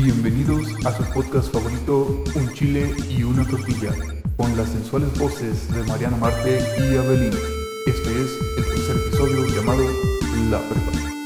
Bienvenidos 0.00 0.64
a 0.86 0.96
su 0.96 1.02
podcast 1.12 1.52
favorito, 1.52 2.22
Un 2.36 2.52
Chile 2.54 2.94
y 3.10 3.24
una 3.24 3.44
Tortilla, 3.44 3.92
con 4.36 4.56
las 4.56 4.68
sensuales 4.68 5.12
voces 5.18 5.68
de 5.74 5.82
Mariana 5.82 6.16
Marte 6.16 6.60
y 6.78 6.96
Abelín. 6.96 7.36
Este 7.84 8.22
es 8.22 8.30
el 8.58 8.64
tercer 8.64 8.96
episodio 8.96 9.44
llamado 9.56 9.82
La 10.50 10.60
Prepa. 10.68 11.17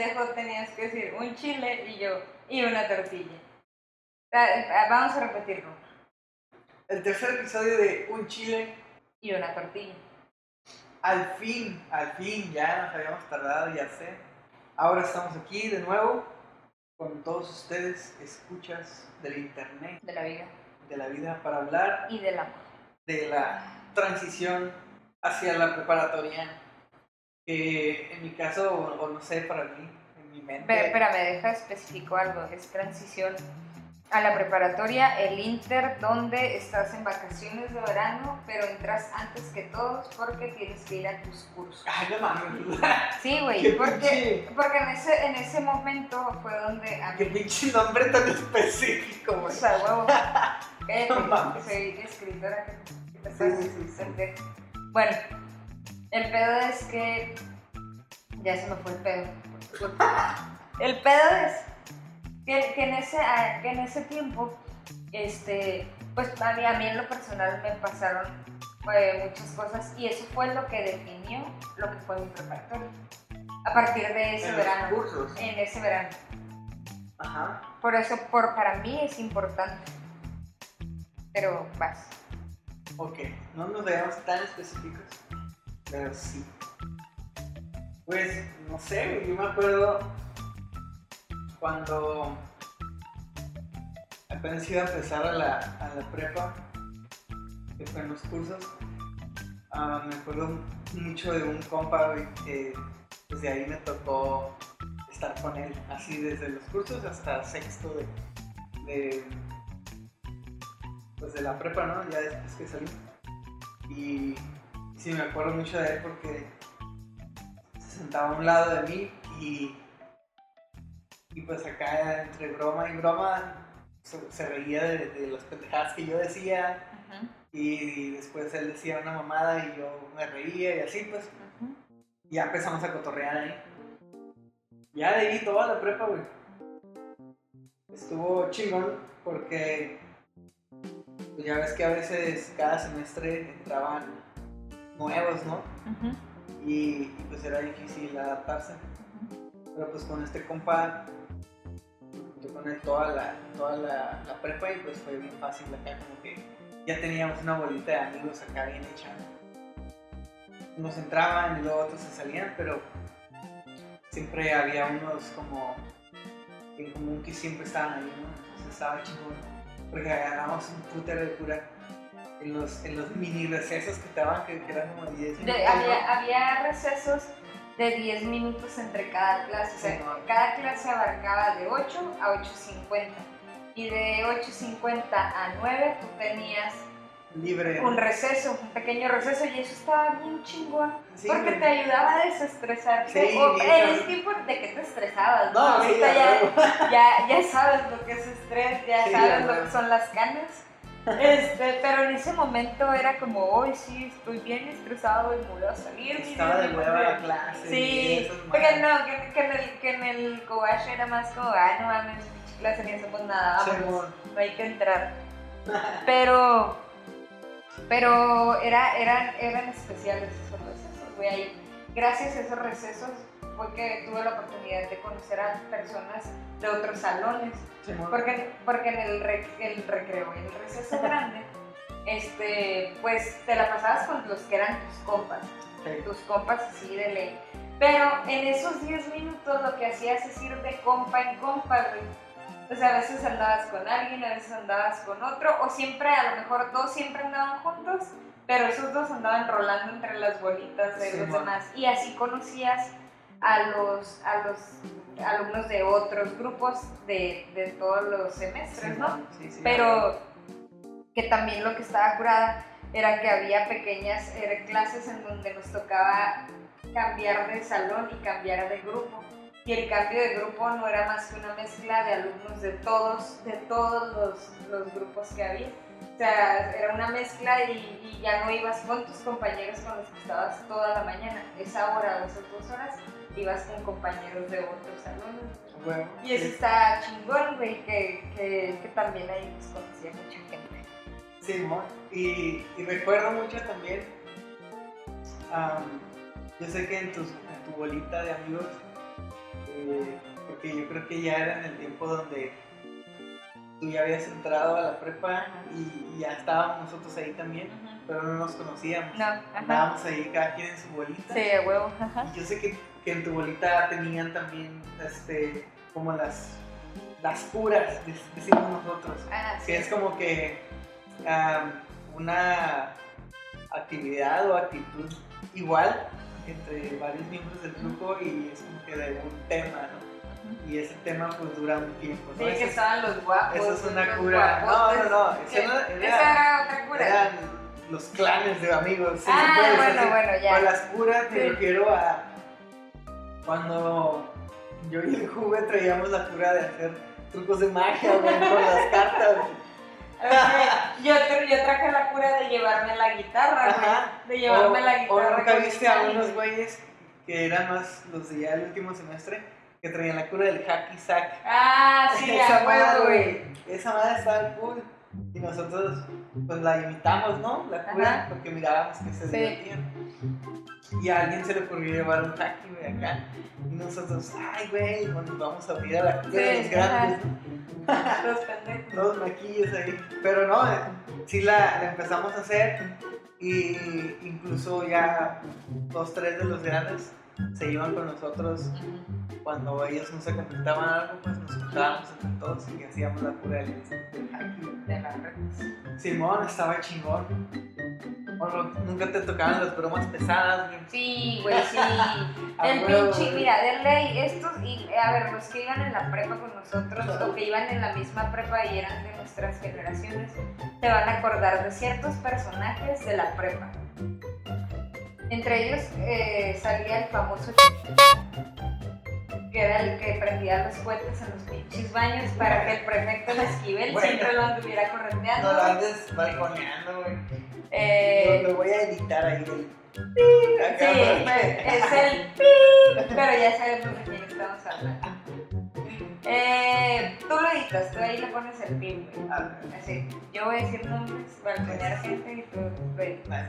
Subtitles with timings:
[0.00, 3.36] Pendejo tenías que decir un chile y yo y una tortilla.
[4.32, 5.70] Ah, Vamos a repetirlo.
[6.88, 8.74] El tercer episodio de Un chile.
[9.20, 9.92] Y una tortilla.
[11.02, 14.08] Al fin, al fin, ya nos habíamos tardado, ya sé.
[14.76, 16.24] Ahora estamos aquí de nuevo
[16.96, 20.46] con todos ustedes, escuchas del internet, De la vida
[20.88, 22.52] de la vida, para hablar y del amor.
[23.06, 23.62] de la
[23.94, 24.72] transición
[25.22, 26.50] hacia la preparatoria.
[27.54, 29.88] Que en mi caso, o, o no sé, para mí,
[30.22, 30.64] en mi mente.
[30.68, 32.44] Pero, espérame, deja especifico algo.
[32.52, 33.34] Es transición
[34.12, 39.62] a la preparatoria, el inter, donde estás en vacaciones de verano, pero entras antes que
[39.62, 41.84] todos porque tienes que ir a tus cursos.
[41.88, 42.78] Ay, no mames,
[43.20, 47.24] Sí, Qué güey, porque, pinche- porque en, ese, en ese momento fue donde a qué
[47.24, 49.52] mí pinche nombre tan específico, O güey.
[49.54, 50.06] sea, huevo.
[50.06, 51.64] Cállate, No mames.
[51.64, 52.64] soy escritora.
[52.66, 54.42] ¿qué- qué Sí, sí, sí.
[54.92, 55.16] Bueno,
[56.10, 57.34] el pedo es que.
[58.42, 59.26] Ya se me fue el pedo.
[60.80, 61.52] El pedo es
[62.46, 64.58] que, que en, ese, ah, que en ese tiempo,
[65.12, 68.26] este, pues a mí, a mí en lo personal me pasaron
[68.94, 71.44] eh, muchas cosas y eso fue lo que definió
[71.76, 72.88] lo que fue mi preparatoria.
[73.66, 74.96] A partir de ese En los verano.
[74.96, 75.32] cursos.
[75.38, 76.08] En ese verano.
[77.18, 77.60] Ajá.
[77.82, 79.92] Por eso, por, para mí es importante.
[81.34, 82.06] Pero vas.
[82.96, 83.18] Ok,
[83.54, 85.02] no nos veamos tan específicos,
[85.90, 86.44] pero sí.
[88.06, 90.00] Pues, no sé, yo me acuerdo
[91.58, 92.36] cuando
[94.28, 96.54] apenas iba a empezar a la, a la prepa,
[97.76, 98.66] que fue en los cursos,
[99.72, 100.58] ah, me acuerdo
[100.94, 102.14] mucho de un compa,
[102.44, 102.72] que
[103.28, 104.56] desde ahí me tocó
[105.12, 108.06] estar con él, así desde los cursos hasta sexto de,
[108.86, 109.24] de
[111.18, 112.10] pues de la prepa, ¿no?
[112.10, 112.86] Ya después que salí.
[113.90, 114.34] Y
[115.00, 116.46] sí, me acuerdo mucho de él porque
[117.78, 119.74] se sentaba a un lado de mí y,
[121.34, 123.66] y pues acá entre broma y broma
[124.02, 126.86] se, se reía de, de las pendejadas que yo decía
[127.50, 131.28] y, después él decía una mamada y yo me reía y así pues
[132.28, 133.62] ya empezamos a cotorrear ahí.
[134.92, 136.22] Ya de ahí toda la prepa, güey.
[137.92, 139.98] Estuvo chingón porque
[141.34, 144.29] pues ya ves que a veces cada semestre entraban
[145.00, 145.62] nuevos, ¿no?
[146.64, 148.74] Y, y, pues era difícil adaptarse.
[149.74, 151.06] Pero pues con este compa,
[152.42, 155.98] yo con él toda la, toda la, la prepa y pues fue bien fácil acá,
[155.98, 156.36] como que
[156.86, 159.08] ya teníamos una bolita de amigos acá bien hecha.
[160.76, 162.80] Unos entraban y luego otros se salían, pero
[164.10, 165.76] siempre había unos como
[166.76, 168.28] en común que siempre estaban ahí, ¿no?
[168.48, 169.34] Entonces estaba chingón
[169.90, 171.60] porque agarramos un putero de cura
[172.40, 175.44] en los, en los mini recesos que te daban, que, que eran como 10 De-
[175.44, 175.70] minutos, ¿no?
[175.80, 177.24] había, había recesos
[177.78, 179.76] de 10 minutos entre cada clase.
[179.76, 180.26] O sea, Sí, no.
[180.26, 183.08] cada clase abarcaba de 8 a 8.50.
[183.74, 186.74] Y de 8.50 a 9 tú tenías
[187.36, 187.80] libre.
[187.80, 190.92] un receso, un pequeño receso, y eso estaba bien chingón.
[191.14, 193.12] Sí, porque te ayudaba a desestresarte.
[193.12, 193.66] Sí, o, cabrón.
[193.94, 195.52] ese tiempo de que te estresabas.
[195.52, 196.52] No, sí, Ahorita a huevo.
[196.56, 200.08] ya, ya, ya sabes lo que es estrés, ya Sí, sabes lo que son las
[200.08, 200.64] canas.
[201.06, 205.64] Este, pero en ese momento era como, hoy sí, estoy bien estresado y me voy
[205.64, 206.20] a salir.
[206.20, 207.68] Estaba de hueva la clase.
[207.68, 211.76] Sí, porque no, que, que en el, que en el Cobash era más como, ah,
[211.80, 212.24] no mames,
[212.58, 214.14] clase ni hacemos nada, Simón.
[214.34, 215.12] no hay que entrar.
[216.06, 216.74] Pero,
[217.88, 221.28] pero era, eran, eran especiales esos recesos, güey.
[221.28, 221.60] ahí,
[221.94, 223.10] Gracias a esos recesos
[223.56, 226.24] fue que tuve la oportunidad de conocer a personas
[226.60, 227.54] de otros salones.
[228.10, 231.42] Porque, porque en el, rec- el recreo, en el receso grande,
[232.06, 235.40] este, pues te la pasabas con los que eran tus compas,
[235.84, 235.90] Sí.
[236.04, 237.40] tus compas así de ley.
[237.78, 242.02] Pero en esos 10 minutos lo que hacías es ir de compa en compa, güey.
[242.70, 246.30] O sea, a veces andabas con alguien, a veces andabas con otro, o siempre, a
[246.30, 248.08] lo mejor dos siempre andaban juntos,
[248.46, 251.64] pero esos dos andaban rolando entre las bolitas de Sí, los demás.
[251.74, 252.88] Y así conocías
[253.40, 254.58] a los, a los
[255.24, 259.06] alumnos de otros grupos de, de todos los semestres, ¿no?
[259.06, 260.18] Simón, sí, sí, Pero
[261.14, 265.64] que también lo que estaba curada era que había pequeñas eh, clases en donde nos
[265.66, 266.46] tocaba
[266.92, 269.22] cambiar de salón y cambiar de grupo.
[269.64, 273.44] Y el cambio de grupo no era más que una mezcla de alumnos de todos,
[273.44, 275.68] de todos los, los grupos que había.
[276.14, 280.08] O sea, era una mezcla y, y ya no ibas con tus compañeros con los
[280.08, 281.44] que estabas toda la mañana.
[281.58, 282.96] Esa hora o esas dos horas
[283.36, 284.76] ibas con compañeros de otros.
[285.86, 286.50] Huevo, Y eso sí.
[286.52, 290.80] está chingón, güey, que, que, que también ahí pues, conocí a mucha gente.
[291.40, 291.84] Simón.
[292.12, 294.04] Y, y recuerdo mucho también,
[295.52, 295.84] am,
[296.58, 298.66] yo sé que en, tus, en tu bolita de amigos,
[299.74, 300.18] eh,
[300.48, 302.52] porque yo creo que ya era en el tiempo donde
[303.80, 307.70] tú ya habías entrado a la prepa y, y ya estábamos nosotros ahí también,
[308.06, 309.16] pero no nos conocíamos.
[309.16, 309.42] No, ajá.
[309.54, 311.32] Andábamos ahí cada quien en su bolita.
[311.32, 312.26] Sí, a huevo, ajá.
[312.34, 315.64] Y yo sé que, que en tu bolita tenían también este,
[315.94, 316.50] como las,
[317.22, 319.16] las curas, dec- decimos nosotros.
[319.32, 319.66] Ah, sí.
[319.66, 320.58] Que es como que
[322.16, 322.90] una
[323.70, 325.10] actividad o actitud
[325.54, 326.08] igual
[326.46, 330.00] entre varios miembros del grupo y es como que de un tema, ¿no?
[330.68, 332.38] Y ese tema pues dura un tiempo, ¿no?
[332.44, 333.56] Sí, que estaban los guapos.
[333.60, 334.62] eso es una cura.
[334.66, 335.04] No, no,
[335.34, 335.38] no.
[335.50, 335.64] ¿Qué?
[335.64, 335.96] Eso no- Esa
[336.32, 337.08] era, otra cura.
[337.08, 337.28] eran
[337.90, 339.20] los clanes de amigos.
[339.28, 340.08] Ah, puede bueno, decir.
[340.08, 340.54] bueno, ya.
[340.56, 341.48] Con las curas me Sí.
[341.50, 342.22] refiero a
[343.50, 344.32] cuando
[344.92, 346.92] yo y el Juve traíamos la cura de hacer
[347.32, 349.36] trucos de magia, güey, con las cartas.
[351.02, 351.14] Yo,
[351.48, 353.88] yo traje la cura de llevarme la guitarra, güey.
[353.88, 354.12] Ajá.
[354.28, 356.78] De llevarme o, la o nunca viste a unos güeyes
[357.26, 359.42] que eran más los de ya el último semestre
[359.80, 361.40] que traían la cura del hacky sack.
[361.44, 363.22] Ah, sí, esa madre, güey.
[363.32, 363.52] güey.
[363.66, 364.84] Esa madre estaba cool.
[365.34, 366.04] Y nosotros,
[366.46, 367.66] pues la imitamos, ¿no?
[367.70, 368.26] La cura, Ajá.
[368.28, 369.36] porque mirábamos que se Sí.
[369.36, 370.59] divertían.
[371.02, 373.24] Y a alguien se le ocurrió llevar un güey, acá.
[373.70, 377.18] Y nosotros, ay, güey, nos vamos a unir a la cura de los grandes.
[378.24, 378.94] Los pendejos.
[378.94, 379.98] Todos maquillos ahí.
[380.22, 380.78] Pero no, eh,
[381.26, 382.96] sí la, la empezamos a hacer.
[383.40, 383.76] Y
[384.22, 385.40] incluso ya
[385.88, 387.12] dos, tres de los grandes
[387.54, 388.70] se iban con nosotros
[389.42, 393.32] cuando ellos no se conectaban a algo, pues nos juntábamos entre todos y hacíamos la
[393.32, 394.84] pura hacky.
[394.86, 396.02] De las redes.
[396.02, 397.26] Simón estaba chingón.
[398.86, 400.70] Nunca te tocaban las bromas pesadas.
[400.88, 401.78] Sí, güey, sí.
[402.62, 406.36] El pinche, mira, de ley, estos, y a ver, los que iban en la prepa
[406.36, 410.32] con nosotros, o que iban en la misma prepa y eran de nuestras generaciones,
[410.80, 413.70] te van a acordar de ciertos personajes de la prepa.
[415.30, 417.52] Entre ellos eh, salía el famoso
[419.52, 423.34] que era el que prendía los cohetes en los pinches baños para que el prefecto
[423.34, 424.06] de Esquivel Bueno.
[424.08, 425.52] siempre lo anduviera No correteando.
[425.52, 427.16] lo andes balconeando, güey.
[427.72, 429.44] Eh, Lo, voy a editar ahí.
[429.92, 431.24] Sí, Acá, güey.
[431.24, 435.08] pues, es el pero ya sabemos de quién estamos hablando.
[436.26, 439.28] Eh, tú lo editas, tú ahí le pones el pi, güey.
[439.30, 442.60] Ah, Así, yo voy a decir nombres, balconear gente y tú
[442.96, 443.46] lo editas.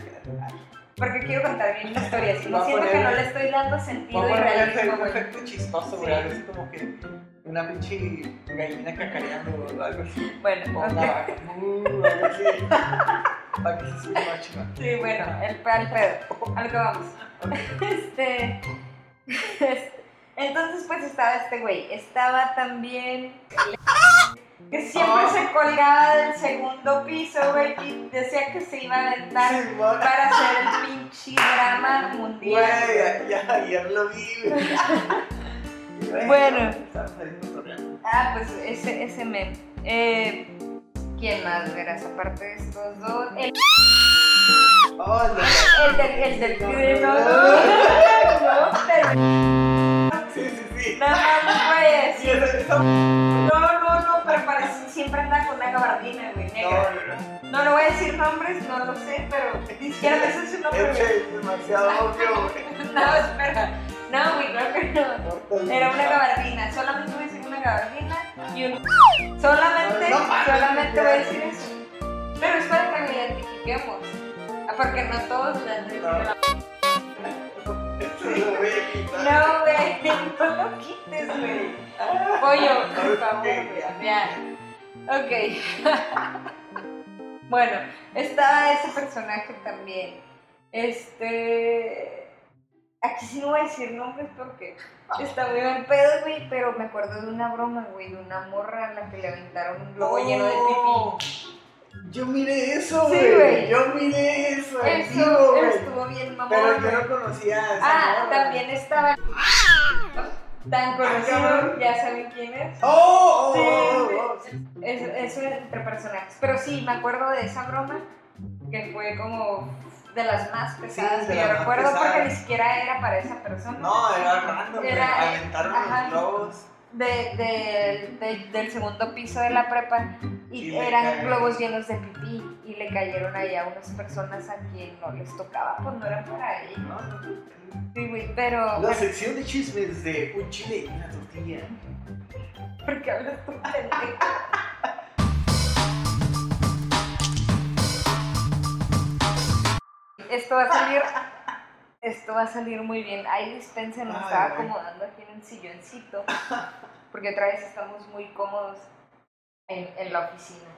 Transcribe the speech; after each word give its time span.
Porque 0.96 1.20
quiero 1.20 1.44
contar 1.44 1.74
bien 1.82 1.94
la 1.94 2.02
historia, 2.02 2.36
si 2.42 2.50
no 2.50 2.64
siento 2.66 2.84
que 2.84 2.90
poner- 2.90 3.04
no 3.04 3.12
le 3.12 3.22
estoy 3.22 3.50
dando 3.50 3.80
sentido 3.80 4.30
y 4.30 4.34
realismo, 4.34 4.94
un 4.94 5.00
güey. 5.00 5.10
efecto 5.12 5.40
chistoso, 5.46 5.98
güey. 5.98 6.06
Sí. 6.10 6.14
Algo 6.14 6.32
así 6.32 6.42
como 6.44 6.72
que 6.72 6.96
una 7.44 7.68
pinche 7.68 8.22
gallina 8.46 8.96
cacareando 8.96 9.66
o 9.78 9.84
algo 9.84 10.04
así. 10.04 10.40
Bueno, 10.42 10.80
O 10.80 10.84
una 10.92 11.02
vaca. 11.02 11.34
Uh, 11.58 12.06
algo 12.06 12.26
así. 12.26 12.44
Para 13.64 13.78
que 13.80 13.86
se 13.86 13.92
escuche 13.96 14.58
más. 14.60 14.68
Sí, 14.78 14.96
bueno, 15.00 15.26
el 15.44 15.68
Alfredo, 15.68 16.18
a 16.56 16.64
lo 16.64 16.70
que 16.70 16.78
vamos. 16.78 17.06
Este, 17.82 18.62
este, 19.28 20.01
entonces 20.36 20.86
pues 20.88 21.04
estaba 21.04 21.36
este 21.36 21.60
güey, 21.60 21.92
estaba 21.94 22.54
también 22.56 23.34
que 24.72 24.82
siempre 24.90 25.26
Oh. 25.26 25.30
se 25.34 25.52
colgaba 25.52 26.16
del 26.16 26.36
segundo 26.36 27.04
piso, 27.06 27.40
güey, 27.52 27.76
y 27.84 28.10
decía 28.10 28.54
que 28.54 28.62
se 28.62 28.86
iba 28.86 28.96
a 28.96 29.08
aventar 29.12 29.52
para 29.78 30.30
hacer 30.30 30.58
el 30.62 30.86
pinche 30.88 31.32
drama 31.34 32.14
mundial. 32.16 32.64
Güey, 32.86 32.98
ya, 32.98 33.28
ya, 33.48 33.54
ayer 33.54 33.92
lo 33.92 34.10
vi, 34.10 34.28
güey. 34.48 34.68
Bueno. 36.26 36.72
Ah, 38.06 38.34
pues 38.36 38.50
ese, 38.66 39.04
ese 39.04 39.24
meme. 39.24 39.54
Eh, 39.84 40.48
¿Quién 41.20 41.44
más 41.44 41.74
verás 41.76 42.04
aparte 42.04 42.44
de 42.44 42.56
estos 42.56 43.00
dos? 43.00 43.28
El, 43.38 43.52
Oh, 44.98 45.22
el 45.24 45.98
de- 45.98 46.24
el 46.26 46.40
del, 46.40 46.52
el 46.64 46.78
del 46.78 47.02
No, 47.02 47.14
no, 47.14 47.20
no, 47.20 48.72
no, 49.14 49.71
Sí, 50.50 50.50
sí, 50.50 50.66
sí. 50.76 51.00
esa- 52.32 52.46
esa- 52.58 52.78
No, 52.80 53.50
no, 53.50 54.00
no, 54.02 54.24
pero 54.26 54.46
parece 54.46 54.90
siempre 54.90 55.22
andaba 55.22 55.46
con 55.48 55.56
una 55.58 55.72
gabardina, 55.72 56.32
güey, 56.34 56.48
No, 56.48 56.54
negra. 56.54 56.92
no, 56.92 57.42
no. 57.42 57.52
No, 57.52 57.64
no 57.66 57.72
voy 57.74 57.82
a 57.84 57.86
decir 57.86 58.14
nombres, 58.16 58.68
no 58.68 58.86
lo 58.86 58.96
sé, 58.96 59.28
pero 59.30 59.60
ni 59.80 59.92
siquiera 59.92 60.18
me 60.18 60.32
sé 60.32 60.56
su 60.56 60.62
nombre. 60.62 60.92
Es 60.92 61.34
demasiado 61.34 61.90
obvio, 62.06 62.50
güey. 62.52 62.94
No, 62.94 63.16
espera. 63.16 63.70
No, 64.12 64.34
güey, 64.36 64.52
claro 64.52 64.74
que 64.74 64.84
no. 64.84 65.72
Era 65.72 65.90
una 65.92 66.04
gabardina, 66.04 66.72
solamente 66.72 67.14
voy 67.14 67.24
a 67.24 67.28
decir 67.28 67.48
una 67.48 67.60
gabardina 67.62 68.18
y 68.56 68.66
un... 68.66 69.42
Solamente, 69.42 70.10
solamente 70.46 71.00
voy 71.02 71.10
a 71.10 71.14
decir 71.14 71.44
eso. 71.44 71.68
Pero 72.40 72.58
es 72.58 72.66
para 72.66 73.06
que 73.06 73.14
lo 73.14 73.18
identifiquemos. 73.20 73.98
Ah, 74.70 74.74
Porque 74.78 75.04
no 75.04 75.20
todos 75.22 75.62
le 75.64 75.72
han 75.76 75.88
No. 78.24 79.62
güey, 79.62 80.02
no 80.40 80.70
lo 80.70 80.78
quites, 80.80 81.28
güey. 81.40 81.76
Pollo, 82.40 82.88
por 82.96 83.18
favor. 83.18 83.48
Ya. 84.02 84.30
Ok. 85.08 85.32
bueno, 87.50 87.80
estaba 88.16 88.74
ese 88.74 88.90
personaje 88.90 89.54
también. 89.64 90.22
Este. 90.72 92.28
Aquí 93.04 93.26
sí 93.26 93.40
no 93.40 93.48
voy 93.48 93.62
a 93.62 93.64
decir 93.64 93.92
nombres 93.94 94.28
porque 94.38 94.78
está 95.20 95.48
muy 95.48 95.62
mal 95.62 95.86
pedo, 95.86 96.22
güey, 96.22 96.48
pero 96.50 96.74
me 96.74 96.86
acuerdo 96.86 97.20
de 97.22 97.30
una 97.30 97.52
broma, 97.52 97.88
güey, 97.94 98.12
de 98.12 98.18
una 98.18 98.42
morra 98.48 98.90
a 98.90 98.94
la 98.94 99.10
que 99.10 99.18
le 99.18 99.28
aventaron 99.28 99.82
un 99.82 99.96
globo 99.96 100.20
lleno 100.20 100.46
de 100.46 100.52
pipí. 100.52 101.61
Yo 102.12 102.26
miré 102.26 102.74
eso, 102.76 103.08
Sí, 103.10 103.16
güey. 103.36 103.70
Yo 103.70 103.86
miré 103.96 104.52
eso, 104.54 104.80
vivo, 104.82 104.86
Eso 104.86 105.52
güey. 105.52 105.66
estuvo 105.70 106.06
bien 106.08 106.36
mamón. 106.38 106.50
Pero 106.50 106.80
yo 106.82 106.92
no 106.92 107.08
conocía 107.08 107.58
a 107.64 107.78
esa 107.78 107.80
Ah, 107.82 108.28
también 108.30 108.70
estaba 108.70 109.16
tan 110.70 110.98
conocido, 110.98 111.80
ya 111.80 111.96
saben 111.96 112.30
quién 112.34 112.54
es. 112.54 112.78
¡Oh! 112.84 113.54
oh, 113.54 113.54
Sí, 113.56 113.60
oh, 113.62 114.22
oh, 114.22 114.40
sí. 114.44 114.68
Es- 114.82 115.02
Eso 115.02 115.42
es 115.42 115.52
entre 115.54 115.80
personajes. 115.82 116.38
Pero 116.40 116.58
sí, 116.58 116.84
me 116.86 116.92
acuerdo 116.94 117.30
de 117.32 117.46
esa 117.46 117.64
broma 117.64 118.00
que 118.70 118.90
fue 118.94 119.18
como 119.18 119.74
de 120.14 120.24
las 120.26 120.52
más 120.52 120.76
pesadas 120.76 121.22
Sí, 121.22 121.28
que 121.34 121.36
yo 121.40 121.48
recuerdo 121.48 121.92
porque 121.98 122.26
ni 122.26 122.32
siquiera 122.36 122.84
era 122.84 123.00
para 123.00 123.20
esa 123.20 123.36
persona. 123.42 123.80
No, 123.80 124.16
era 124.16 124.42
random. 124.42 124.86
Era- 124.86 125.30
Aventaron 125.30 125.76
ajá. 125.76 126.02
los 126.04 126.12
globos. 126.12 126.66
De, 126.94 127.06
de- 127.06 128.18
de- 128.20 128.50
del 128.52 128.70
segundo 128.72 129.14
piso 129.16 129.40
de 129.40 129.50
la 129.50 129.70
prepa 129.70 130.18
y, 130.52 130.76
eran 130.76 131.26
globos 131.26 131.58
llenos 131.58 131.88
de 131.88 131.96
pipí 131.96 132.44
y 132.66 132.76
le 132.76 132.90
cayeron 132.90 133.34
ahí 133.34 133.56
a 133.56 133.68
unas 133.68 133.90
personas 133.92 134.50
a 134.50 134.58
quien 134.74 135.00
no 135.00 135.10
les 135.14 135.36
tocaba, 135.38 135.78
pues 135.82 135.96
no 135.96 136.06
eran 136.06 136.26
para 136.26 136.64
ellos. 136.64 136.80
¿no? 136.80 137.00
Sí, 137.96 138.08
güey, 138.10 138.36
pero... 138.36 138.82
La 138.82 138.94
sección 138.94 139.36
de 139.36 139.46
chismes 139.46 140.04
de 140.04 140.34
un 140.38 140.50
chile 140.50 140.78
y 140.80 140.88
una 140.88 141.10
tortilla. 141.10 141.60
¿Por 142.86 143.02
qué 143.02 143.12
hablas 143.12 143.46
tú, 143.46 143.54
pendejo? 143.62 144.18
Esto 150.30 150.56
va 150.56 150.64
a 150.64 150.72
salir. 150.72 151.02
Esto 152.02 152.34
va 152.34 152.44
a 152.44 152.48
salir 152.48 152.82
muy 152.82 153.04
bien. 153.04 153.26
Ahí 153.28 153.54
dispensen, 153.56 154.08
me 154.08 154.14
Ay, 154.16 154.22
estaba 154.24 154.46
acomodando 154.46 155.06
aquí 155.06 155.22
en 155.22 155.30
el 155.36 155.44
silloncito. 155.44 156.24
Porque 157.12 157.30
otra 157.30 157.46
vez 157.48 157.62
estamos 157.62 158.08
muy 158.08 158.26
cómodos 158.34 158.78
en, 159.68 159.88
en 159.98 160.12
la 160.14 160.22
oficina. 160.22 160.70